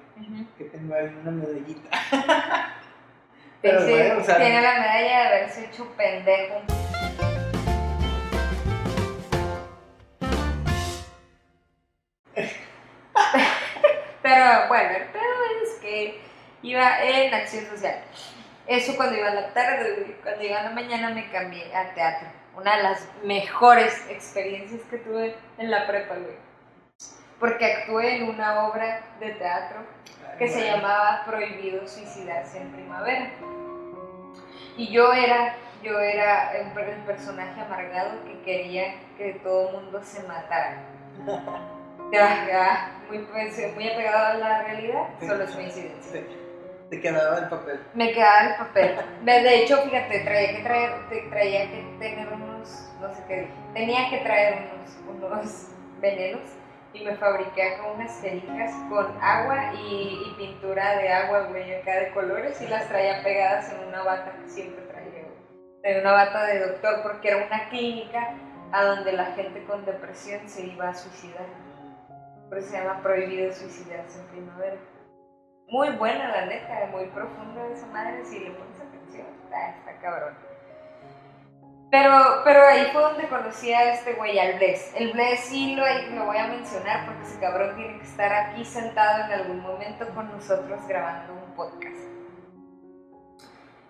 que 0.58 0.66
tengo 0.66 0.94
ahí 0.94 1.16
una 1.22 1.32
medallita. 1.32 1.90
Pero, 3.62 3.86
Sí, 3.86 3.94
o 3.94 4.24
sea, 4.24 4.38
tiene 4.38 4.62
la 4.62 4.74
medalla 4.80 5.02
de 5.02 5.28
haberse 5.28 5.66
hecho 5.66 5.86
pendejo. 5.98 6.62
Iba 16.62 17.04
en 17.04 17.34
acción 17.34 17.66
social. 17.66 18.02
Eso 18.68 18.96
cuando 18.96 19.18
iba 19.18 19.30
en 19.30 19.36
la 19.36 19.54
tarde, 19.54 20.18
cuando 20.22 20.44
iba 20.44 20.60
en 20.60 20.66
la 20.66 20.72
mañana 20.72 21.10
me 21.10 21.30
cambié 21.32 21.74
a 21.76 21.94
teatro. 21.94 22.28
Una 22.56 22.78
de 22.78 22.84
las 22.84 23.08
mejores 23.24 24.06
experiencias 24.10 24.82
que 24.90 24.98
tuve 24.98 25.36
en 25.58 25.72
la 25.72 25.88
prepa, 25.88 26.16
güey. 26.16 26.36
Porque 27.40 27.66
actué 27.66 28.18
en 28.18 28.30
una 28.30 28.68
obra 28.68 29.02
de 29.20 29.32
teatro 29.32 29.80
que 30.38 30.48
se 30.48 30.66
llamaba 30.66 31.24
Prohibido 31.26 31.88
suicidarse 31.88 32.60
en 32.62 32.72
primavera. 32.72 33.32
Y 34.78 34.92
yo 34.92 35.14
era, 35.14 35.56
yo 35.82 36.00
era 36.00 36.54
el, 36.54 36.68
el 36.78 37.02
personaje 37.06 37.62
amargado 37.62 38.24
que 38.26 38.42
quería 38.42 38.94
que 39.18 39.40
todo 39.44 39.70
el 39.70 39.76
mundo 39.76 40.02
se 40.04 40.24
matara. 40.24 40.84
Muy, 43.10 43.20
pues, 43.20 43.76
muy 43.76 43.90
apegado 43.90 44.26
a 44.26 44.34
la 44.36 44.64
realidad, 44.64 45.08
solo 45.20 45.44
es 45.44 45.52
coincidencia. 45.52 46.22
Te, 46.90 47.02
quedaba 47.02 47.38
el 47.40 47.50
papel. 47.50 47.80
Me 47.94 48.12
quedaba 48.12 48.50
el 48.50 48.56
papel. 48.56 48.96
De 49.24 49.56
hecho, 49.56 49.78
fíjate, 49.84 50.20
traía 50.22 50.56
que 50.58 50.64
traer, 50.64 51.30
traía 51.30 51.72
que 51.72 51.96
tener 52.00 52.28
unos, 52.34 52.92
no 53.00 53.14
sé 53.14 53.24
qué 53.28 53.48
tenía 53.74 54.10
que 54.10 54.18
traer 54.20 54.70
unos, 54.74 55.24
unos 55.24 55.68
venenos 56.00 56.42
y 56.94 57.06
me 57.06 57.16
fabriqué 57.16 57.64
acá 57.64 57.92
unas 57.96 58.20
jeringas 58.22 58.74
con 58.90 59.06
agua 59.22 59.74
y, 59.76 60.24
y 60.26 60.36
pintura 60.38 60.98
de 60.98 61.10
agua, 61.10 61.42
güey, 61.50 61.76
acá 61.76 61.96
de 62.00 62.12
colores 62.12 62.60
y 62.62 62.68
las 62.68 62.88
traía 62.88 63.24
pegadas 63.24 63.72
en 63.72 63.88
una 63.88 64.04
bata 64.04 64.34
que 64.42 64.50
siempre 64.50 64.84
traía, 64.86 65.24
güey. 65.24 65.82
Traía 65.82 66.02
una 66.02 66.12
bata 66.14 66.46
de 66.48 66.60
doctor 66.60 67.04
porque 67.04 67.30
era 67.30 67.46
una 67.46 67.70
clínica 67.70 68.34
a 68.72 68.84
donde 68.84 69.14
la 69.14 69.26
gente 69.34 69.64
con 69.66 69.86
depresión 69.86 70.48
se 70.48 70.66
iba 70.66 70.90
a 70.90 70.96
suicidar. 70.96 71.46
Por 72.50 72.58
eso 72.58 72.70
se 72.72 72.78
llama 72.78 73.02
prohibido 73.04 73.54
suicidarse 73.54 74.20
en 74.20 74.28
primavera. 74.28 74.78
Muy 75.70 75.90
buena 75.92 76.30
la 76.30 76.46
neta, 76.46 76.88
muy 76.92 77.06
profunda 77.08 77.68
esa 77.68 77.86
madre, 77.88 78.26
si 78.26 78.40
le 78.40 78.52
pones 78.52 78.80
atención, 78.80 79.28
está, 79.44 80.00
cabrón. 80.02 80.34
Pero, 81.92 82.12
pero 82.44 82.68
ahí 82.68 82.88
fue 82.92 83.02
donde 83.02 83.28
conocí 83.28 83.72
a 83.74 83.94
este 83.94 84.14
güey, 84.14 84.38
al 84.40 84.58
Bless. 84.58 84.94
El 84.96 85.12
Bless 85.12 85.40
sí 85.42 85.76
lo, 85.76 85.84
lo 86.16 86.26
voy 86.26 86.38
a 86.38 86.48
mencionar 86.48 87.06
porque 87.06 87.24
ese 87.24 87.40
cabrón 87.40 87.76
tiene 87.76 87.98
que 87.98 88.06
estar 88.06 88.32
aquí 88.32 88.64
sentado 88.64 89.26
en 89.26 89.32
algún 89.32 89.62
momento 89.62 90.08
con 90.14 90.32
nosotros 90.32 90.88
grabando 90.88 91.34
un 91.34 91.54
podcast. 91.56 91.98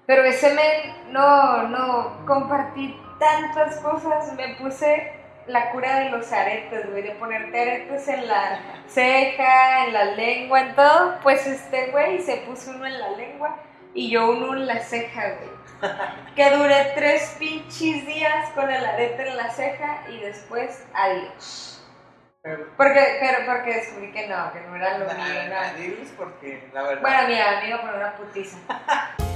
Pero 0.05 0.23
ese 0.23 0.53
men, 0.53 1.13
no, 1.13 1.63
no, 1.67 2.25
compartí 2.25 2.99
tantas 3.19 3.77
cosas, 3.77 4.33
me 4.33 4.55
puse 4.55 5.18
la 5.49 5.71
cura 5.71 5.99
de 5.99 6.09
los 6.09 6.31
aretes, 6.31 6.89
güey, 6.89 7.03
de 7.03 7.11
ponerte 7.11 7.61
aretes 7.61 8.07
en 8.07 8.27
la 8.27 8.59
ceja, 8.87 9.85
en 9.85 9.93
la 9.93 10.05
lengua, 10.05 10.61
en 10.61 10.75
todo. 10.75 11.19
Pues 11.21 11.45
este 11.47 11.91
güey 11.91 12.21
se 12.21 12.37
puso 12.37 12.71
uno 12.71 12.85
en 12.85 12.99
la 12.99 13.09
lengua 13.11 13.57
y 13.93 14.09
yo 14.09 14.29
uno 14.31 14.53
en 14.53 14.67
la 14.67 14.79
ceja, 14.79 15.33
güey. 15.35 15.59
Que 16.35 16.51
duré 16.51 16.91
tres 16.95 17.35
pinches 17.39 18.05
días 18.05 18.49
con 18.51 18.69
el 18.69 18.85
arete 18.85 19.27
en 19.27 19.37
la 19.37 19.49
ceja 19.49 20.03
y 20.09 20.19
después 20.19 20.85
adiós. 20.93 21.75
Pero, 22.41 22.67
Porque, 22.77 23.17
pero 23.19 23.45
porque 23.45 23.73
descubrí 23.75 24.11
que 24.13 24.27
no, 24.27 24.51
que 24.53 24.61
no 24.61 24.75
era 24.75 24.97
lo 24.97 25.05
mío, 25.05 25.13
no. 25.49 26.15
porque 26.17 26.69
la 26.73 26.83
verdad. 26.83 27.01
Bueno, 27.01 27.27
mira, 27.27 27.59
me 27.61 27.67
iba 27.67 27.77
a 27.77 27.81
poner 27.81 27.95
una 27.95 28.15
putiza. 28.15 28.57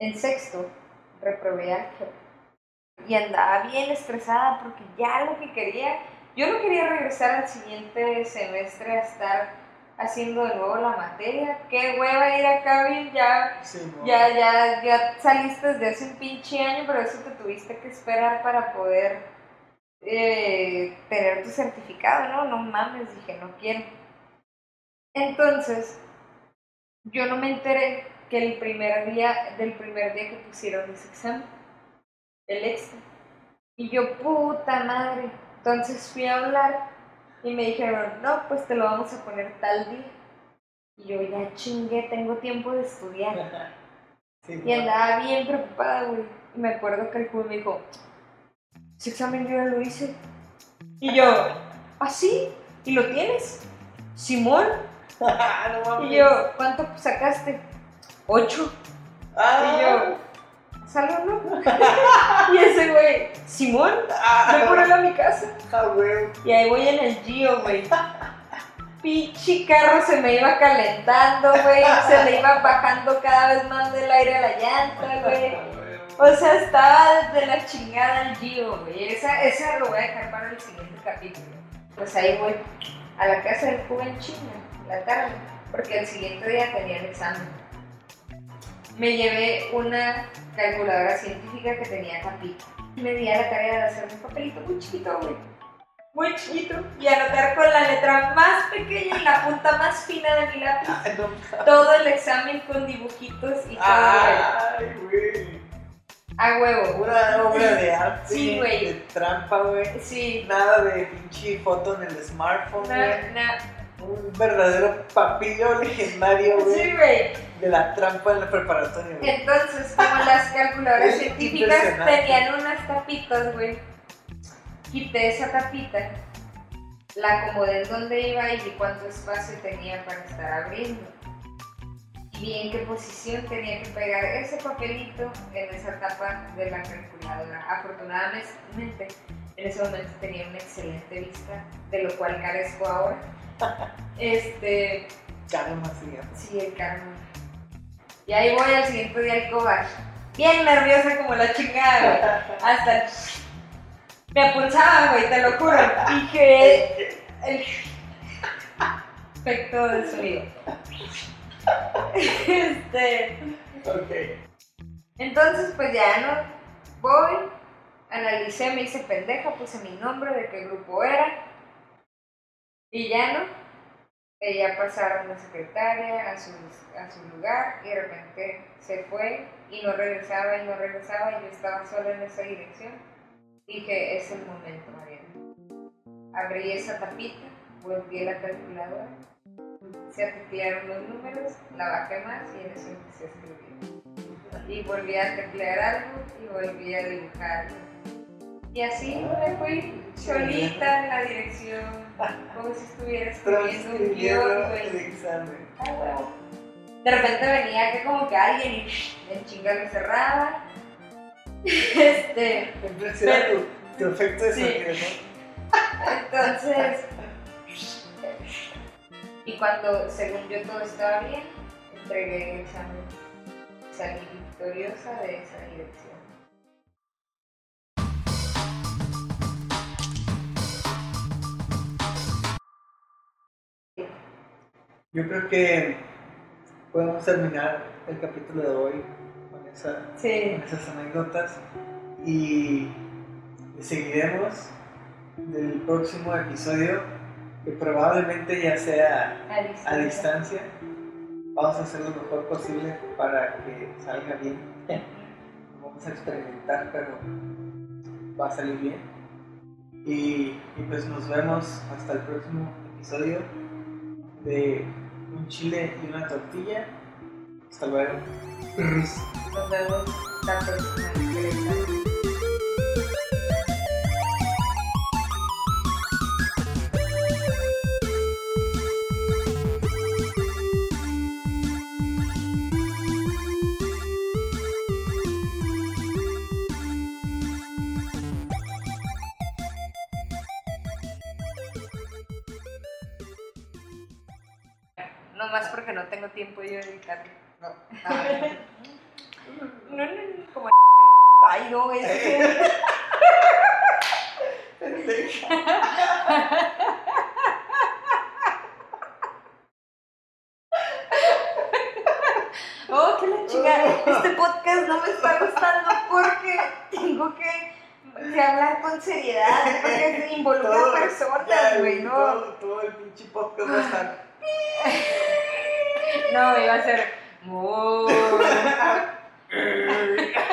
En 0.00 0.14
sexto, 0.16 0.70
reprobé 1.20 1.72
álgebra. 1.72 2.12
Y 3.06 3.14
andaba 3.14 3.64
bien 3.64 3.90
estresada 3.90 4.60
porque 4.62 4.84
ya 4.96 5.24
lo 5.24 5.38
que 5.38 5.52
quería, 5.52 5.98
yo 6.36 6.52
no 6.52 6.60
quería 6.60 6.88
regresar 6.88 7.42
al 7.42 7.48
siguiente 7.48 8.24
semestre 8.24 8.92
a 8.98 9.02
estar 9.02 9.48
haciendo 9.96 10.44
de 10.44 10.54
nuevo 10.56 10.76
la 10.76 10.96
materia. 10.96 11.58
Qué 11.68 11.96
hueva 11.98 12.38
ir 12.38 12.46
a 12.46 12.62
Cabil, 12.62 13.12
ya 13.12 13.58
Sí, 13.62 13.92
no. 13.96 14.06
ya, 14.06 14.28
ya, 14.28 14.82
ya 14.82 15.18
saliste 15.20 15.66
desde 15.74 15.88
hace 15.88 16.04
un 16.04 16.16
pinche 16.16 16.60
año, 16.64 16.84
pero 16.86 17.00
eso 17.00 17.18
te 17.22 17.30
tuviste 17.32 17.76
que 17.78 17.88
esperar 17.88 18.42
para 18.42 18.72
poder 18.72 19.22
eh, 20.02 20.96
tener 21.08 21.42
tu 21.42 21.50
certificado, 21.50 22.28
¿no? 22.28 22.44
No 22.44 22.58
mames, 22.58 23.12
dije, 23.14 23.38
no 23.40 23.50
quiero. 23.58 23.84
Entonces, 25.14 25.98
yo 27.04 27.26
no 27.26 27.36
me 27.36 27.50
enteré 27.52 28.04
que 28.28 28.44
el 28.44 28.58
primer 28.58 29.12
día, 29.12 29.54
del 29.58 29.74
primer 29.74 30.14
día 30.14 30.30
que 30.30 30.36
pusieron 30.36 30.90
ese 30.90 31.08
examen, 31.08 31.44
el 32.46 32.64
extra. 32.64 32.98
Y 33.76 33.90
yo, 33.90 34.18
puta 34.18 34.84
madre. 34.84 35.30
Entonces 35.58 36.10
fui 36.12 36.26
a 36.26 36.36
hablar 36.36 36.90
y 37.42 37.54
me 37.54 37.66
dijeron, 37.66 38.22
no, 38.22 38.42
pues 38.48 38.66
te 38.66 38.74
lo 38.74 38.84
vamos 38.84 39.12
a 39.12 39.24
poner 39.24 39.58
tal 39.60 39.90
día. 39.90 40.04
Y 40.96 41.08
yo, 41.08 41.22
ya 41.22 41.54
chingué, 41.54 42.08
tengo 42.10 42.36
tiempo 42.36 42.72
de 42.72 42.82
estudiar. 42.82 43.72
Sí, 44.46 44.62
Y 44.64 44.72
andaba 44.72 45.18
bien 45.18 45.46
preocupada, 45.46 46.04
güey. 46.04 46.22
Y 46.54 46.58
me 46.58 46.70
acuerdo 46.70 47.10
que 47.10 47.18
el 47.18 47.28
juez 47.28 47.46
me 47.46 47.58
dijo, 47.58 47.82
ese 48.96 49.10
examen 49.10 49.46
yo 49.46 49.56
ya 49.56 49.64
lo 49.64 49.82
hice. 49.82 50.14
Y 51.00 51.14
yo, 51.14 51.24
¿ah, 51.98 52.08
sí? 52.08 52.48
¿Y 52.84 52.92
lo 52.92 53.04
tienes? 53.10 53.68
Simón. 54.14 54.66
No. 55.84 56.04
Y 56.04 56.16
yo, 56.16 56.26
¿cuánto 56.56 56.86
sacaste? 56.96 57.60
Ocho. 58.30 58.70
Ah, 59.34 59.62
Y 59.64 59.80
yo, 59.82 60.86
¿salgo 60.86 61.24
no? 61.24 61.62
y 62.54 62.58
ese 62.58 62.88
güey, 62.90 63.28
Simón, 63.46 63.94
ah, 64.22 64.54
voy 64.58 64.68
por 64.68 64.78
él 64.80 64.92
a 64.92 64.96
mi 64.98 65.12
casa. 65.14 65.46
ah, 65.72 65.84
güey. 65.94 66.26
Y 66.44 66.52
ahí 66.52 66.68
voy 66.68 66.86
en 66.88 67.04
el 67.04 67.14
Gio, 67.22 67.62
güey. 67.62 67.88
Pinche 69.00 69.64
carro 69.64 70.04
se 70.04 70.20
me 70.20 70.34
iba 70.34 70.58
calentando, 70.58 71.52
güey. 71.52 71.82
Se 72.06 72.24
le 72.24 72.40
iba 72.40 72.58
bajando 72.58 73.18
cada 73.22 73.54
vez 73.54 73.64
más 73.68 73.92
del 73.92 74.10
aire 74.10 74.36
a 74.36 74.40
la 74.42 74.58
llanta, 74.58 75.22
güey. 75.24 75.56
O 76.18 76.36
sea, 76.36 76.54
estaba 76.56 77.30
desde 77.32 77.46
la 77.46 77.64
chingada 77.64 78.28
el 78.30 78.36
Gio, 78.36 78.78
güey. 78.80 79.14
Esa, 79.14 79.42
esa 79.44 79.78
lo 79.78 79.86
voy 79.88 79.98
a 79.98 80.02
dejar 80.02 80.30
para 80.30 80.50
el 80.50 80.60
siguiente 80.60 81.00
capítulo. 81.02 81.46
Pues 81.96 82.14
ahí 82.14 82.36
voy 82.38 82.54
a 83.18 83.26
la 83.26 83.42
casa 83.42 83.66
del 83.66 83.86
joven 83.88 84.18
chino, 84.18 84.52
la 84.86 85.02
tarde, 85.04 85.32
porque 85.70 86.00
el 86.00 86.06
siguiente 86.06 86.48
día 86.48 86.72
tenía 86.72 86.98
el 86.98 87.06
examen. 87.06 87.57
Me 88.98 89.16
llevé 89.16 89.68
una 89.72 90.28
calculadora 90.56 91.16
científica 91.18 91.76
que 91.76 91.88
tenía 91.88 92.20
capita. 92.20 92.64
Me 92.96 93.14
di 93.14 93.28
a 93.30 93.42
la 93.42 93.50
tarea 93.50 93.74
de 93.78 93.82
hacer 93.84 94.08
un 94.12 94.18
papelito 94.18 94.60
muy 94.62 94.78
chiquito, 94.80 95.18
güey. 95.20 95.36
Muy 96.14 96.34
chiquito. 96.34 96.74
Y 96.98 97.06
anotar 97.06 97.54
con 97.54 97.70
la 97.70 97.92
letra 97.92 98.34
más 98.34 98.64
pequeña 98.72 99.18
y 99.18 99.22
la 99.22 99.44
punta 99.44 99.76
más 99.78 100.04
fina 100.04 100.34
de 100.34 100.46
mi 100.48 100.64
lápiz. 100.64 100.88
Ay, 101.04 101.14
no. 101.16 101.64
Todo 101.64 101.94
el 101.94 102.08
examen 102.08 102.60
con 102.66 102.88
dibujitos 102.88 103.58
y 103.70 103.76
todo, 103.76 103.84
Ay, 103.86 104.86
güey. 105.04 105.60
A 106.36 106.58
huevo. 106.58 106.98
Pura 106.98 107.42
obra 107.44 107.74
de 107.74 107.92
arte. 107.94 108.34
Sí, 108.34 108.58
güey. 108.58 108.84
De 108.86 108.94
trampa, 109.12 109.58
güey. 109.58 109.84
Sí. 110.00 110.44
Nada 110.48 110.82
de 110.82 111.04
pinche 111.06 111.60
foto 111.60 111.94
en 112.02 112.08
el 112.08 112.16
smartphone, 112.24 112.86
güey. 112.86 113.32
na. 113.32 113.58
Un 114.00 114.32
verdadero 114.36 115.06
papillo 115.14 115.78
legendario, 115.80 116.58
güey. 116.64 116.80
Sí, 116.80 116.96
güey. 116.96 117.47
De 117.60 117.68
la 117.68 117.94
trampa 117.94 118.32
en 118.32 118.40
la 118.40 118.50
preparatoria, 118.50 119.16
güey. 119.18 119.30
Entonces, 119.30 119.94
como 119.96 120.24
las 120.24 120.52
calculadoras 120.52 121.08
Es 121.14 121.18
científicas 121.18 122.06
tenían 122.06 122.54
unas 122.54 122.86
tapitas, 122.86 123.52
güey, 123.52 123.78
quité 124.92 125.28
esa 125.28 125.50
tapita, 125.50 126.10
la 127.16 127.42
acomodé 127.42 127.82
en 127.82 127.88
donde 127.88 128.28
iba 128.28 128.52
y 128.52 128.56
vi 128.58 128.70
cuánto 128.78 129.08
espacio 129.08 129.58
tenía 129.62 130.04
para 130.04 130.24
estar 130.24 130.52
abriendo. 130.64 131.02
Y 132.32 132.40
vi 132.40 132.54
en 132.54 132.70
qué 132.70 132.78
posición 132.78 133.44
tenía 133.46 133.82
que 133.82 133.90
pegar 133.90 134.24
ese 134.24 134.56
papelito 134.58 135.32
en 135.52 135.74
esa 135.74 135.98
tapa 135.98 136.46
de 136.56 136.70
la 136.70 136.82
calculadora. 136.82 137.66
Afortunadamente, 137.68 139.08
en 139.56 139.68
ese 139.68 139.82
momento 139.82 140.12
tenía 140.20 140.46
una 140.46 140.58
excelente 140.58 141.20
vista, 141.20 141.64
de 141.90 142.02
lo 142.04 142.16
cual 142.16 142.40
carezco 142.40 142.86
ahora. 142.86 143.18
Este, 144.20 145.06
Karma, 145.50 145.90
sí. 146.00 146.18
Sí, 146.34 146.58
el 146.60 146.74
karma. 146.74 147.14
Y 148.28 148.32
ahí 148.34 148.54
voy 148.54 148.74
al 148.74 148.84
siguiente 148.84 149.22
día 149.22 149.32
al 149.32 149.50
cobar. 149.50 149.86
Bien 150.36 150.62
nerviosa 150.62 151.16
como 151.16 151.34
la 151.34 151.50
chingada, 151.54 152.44
güey. 152.46 152.58
Hasta. 152.62 153.06
Me 154.34 154.52
pulsaba, 154.52 155.12
güey, 155.12 155.30
te 155.30 155.42
lo 155.42 155.52
juro. 155.52 155.78
Y 156.10 156.26
que 156.28 157.22
el 157.46 157.64
efecto 159.34 159.88
de 159.88 160.10
sonido. 160.10 160.42
Este... 162.14 163.38
Ok. 163.86 164.10
Entonces, 165.16 165.72
pues 165.74 165.94
ya 165.94 166.20
no 166.20 166.44
voy, 167.00 167.48
analicé, 168.10 168.72
me 168.72 168.82
hice 168.82 168.98
pendeja, 169.04 169.54
puse 169.54 169.78
mi 169.82 169.96
nombre, 169.96 170.34
de 170.34 170.50
qué 170.50 170.64
grupo 170.66 171.02
era, 171.02 171.46
y 172.90 173.08
ya 173.08 173.32
no. 173.32 173.67
Ella 174.40 174.76
pasaron 174.76 175.28
la 175.28 175.36
secretaria 175.36 176.30
a 176.30 176.38
su, 176.38 176.52
a 176.96 177.10
su 177.10 177.36
lugar 177.36 177.80
y 177.84 177.88
de 177.88 178.02
repente 178.02 178.60
se 178.78 179.02
fue 179.04 179.46
y 179.70 179.82
no 179.82 179.92
regresaba 179.92 180.58
y 180.58 180.66
no 180.66 180.76
regresaba 180.76 181.38
y 181.38 181.42
yo 181.42 181.48
estaba 181.48 181.84
sola 181.86 182.12
en 182.12 182.22
esa 182.22 182.42
dirección. 182.42 182.92
Dije, 183.66 184.16
es 184.16 184.30
el 184.32 184.46
momento, 184.46 184.90
Mariana. 184.96 185.28
Abrí 186.34 186.72
esa 186.72 186.98
tapita, 187.00 187.48
volví 187.82 188.26
a 188.26 188.32
la 188.32 188.40
calculadora, 188.40 189.08
se 190.10 190.26
teclearon 190.26 190.88
los 190.88 191.08
números, 191.08 191.52
la 191.76 191.88
bajé 191.88 192.20
más 192.20 192.42
y 192.54 192.66
en 192.66 192.72
eso 192.72 192.88
empecé 192.88 193.24
a 193.24 193.28
escribir 193.28 193.58
y 194.68 194.82
volví 194.82 195.16
a 195.16 195.34
teclear 195.34 195.78
algo 195.78 196.20
y 196.42 196.46
volví 196.46 196.94
a 196.94 197.08
dibujar. 197.08 197.87
Y 198.74 198.82
así 198.82 199.14
me 199.40 199.56
fui 199.56 200.02
solita 200.14 201.04
en 201.04 201.08
la 201.08 201.22
dirección, 201.22 201.84
como 202.54 202.74
si 202.74 202.84
estuviera 202.84 203.30
escribiendo 203.32 203.96
un 203.96 204.14
guion, 204.14 204.72
el. 204.72 205.14
Ay, 205.78 205.92
huevo. 205.92 206.32
De 207.04 207.10
repente 207.10 207.46
venía 207.46 207.92
que 207.92 208.04
como 208.04 208.28
que 208.28 208.36
alguien 208.36 208.72
y 208.86 209.32
en 209.32 209.44
chinga 209.46 209.74
lo 209.74 209.88
cerraba. 209.90 210.64
Este, 211.64 212.72
Me 213.00 213.10
Pero- 213.18 213.60
tu, 213.96 213.98
tu 214.04 214.10
efecto 214.12 214.44
de 214.44 214.52
Sí. 214.52 214.62
sonido, 214.62 214.92
¿no? 214.92 216.12
entonces, 216.20 217.04
y 219.44 219.52
cuando 219.58 220.08
según 220.08 220.48
yo 220.48 220.62
todo 220.62 220.80
estaba 220.82 221.20
bien, 221.20 221.42
entregué 222.00 222.52
el 222.54 222.60
examen, 222.60 223.02
salí 223.92 224.20
victoriosa 224.32 225.12
de 225.22 225.36
esa 225.38 225.58
dirección. 225.72 226.18
Yo 235.12 235.26
creo 235.26 235.48
que 235.48 235.96
podemos 236.92 237.24
terminar 237.24 237.82
el 238.08 238.20
capítulo 238.20 238.62
de 238.62 238.68
hoy 238.76 238.92
con, 239.50 239.66
esa, 239.66 240.02
Sí. 240.16 240.52
con 240.52 240.62
esas 240.64 240.88
anécdotas 240.90 241.58
y 242.26 242.88
seguiremos 243.80 244.70
del 245.38 245.80
próximo 245.86 246.34
episodio 246.34 247.00
que 247.64 247.70
probablemente 247.72 248.60
ya 248.62 248.76
sea 248.76 249.46
A 249.48 249.54
a 249.54 249.62
distancia. 249.68 250.04
distancia. 250.04 250.60
Vamos 251.54 251.76
a 251.76 251.82
hacer 251.82 252.00
lo 252.02 252.10
mejor 252.10 252.46
posible 252.48 252.96
para 253.16 253.64
que 253.64 253.94
salga 253.98 254.36
bien. 254.42 254.58
Vamos 255.82 256.06
a 256.06 256.10
experimentar, 256.10 256.90
pero 256.92 257.18
va 258.38 258.48
a 258.48 258.50
salir 258.50 258.76
bien. 258.78 258.96
Y, 260.04 260.58
y 260.76 260.82
pues 260.86 261.06
nos 261.08 261.26
vemos 261.28 261.82
hasta 261.96 262.12
el 262.12 262.18
próximo 262.20 262.70
episodio 262.94 263.38
de 264.44 264.84
un 265.36 265.48
chile 265.48 265.94
y 266.02 266.08
una 266.08 266.26
tortilla. 266.28 266.86
Hasta 267.70 267.86
luego. 267.86 268.12
Nos 268.76 269.70
vemos 269.70 270.04
la 270.46 270.58
próxima 270.60 271.12
más 295.58 295.68
porque 295.70 295.92
no 295.92 296.04
tengo 296.04 296.28
tiempo 296.28 296.62
yo 296.62 296.70
de 296.70 296.80
editarlo. 296.80 297.32
No. 297.60 297.68
Ah, 298.04 298.24
No, 299.90 299.96
no, 299.96 300.12
no, 300.12 300.54
como 300.54 300.70
Ay, 301.48 301.68
no, 301.70 301.92
es 301.92 302.06
que... 302.06 302.70
Oh, 312.90 313.18
que 313.20 313.26
la 313.26 313.46
chica, 313.46 313.86
este 314.06 314.30
podcast 314.30 314.88
no 314.88 315.02
me 315.02 315.10
está 315.10 315.38
gustando 315.40 315.90
porque 316.10 316.58
tengo 316.90 317.34
que, 317.34 317.74
que 318.32 318.40
hablar 318.40 318.80
con 318.80 319.02
seriedad, 319.02 319.82
porque 319.82 320.28
involucra 320.38 321.00
personas, 321.02 321.78
güey, 321.80 322.02
no. 322.02 322.10
Todo, 322.10 322.52
todo 322.54 322.80
el 322.80 322.94
pinche 322.94 323.24
podcast 323.26 323.70
va 323.70 323.76
a 323.76 323.80
estar. 323.82 324.24
No, 326.32 326.58
iba 326.58 326.74
a 326.74 326.82
ser. 326.82 327.18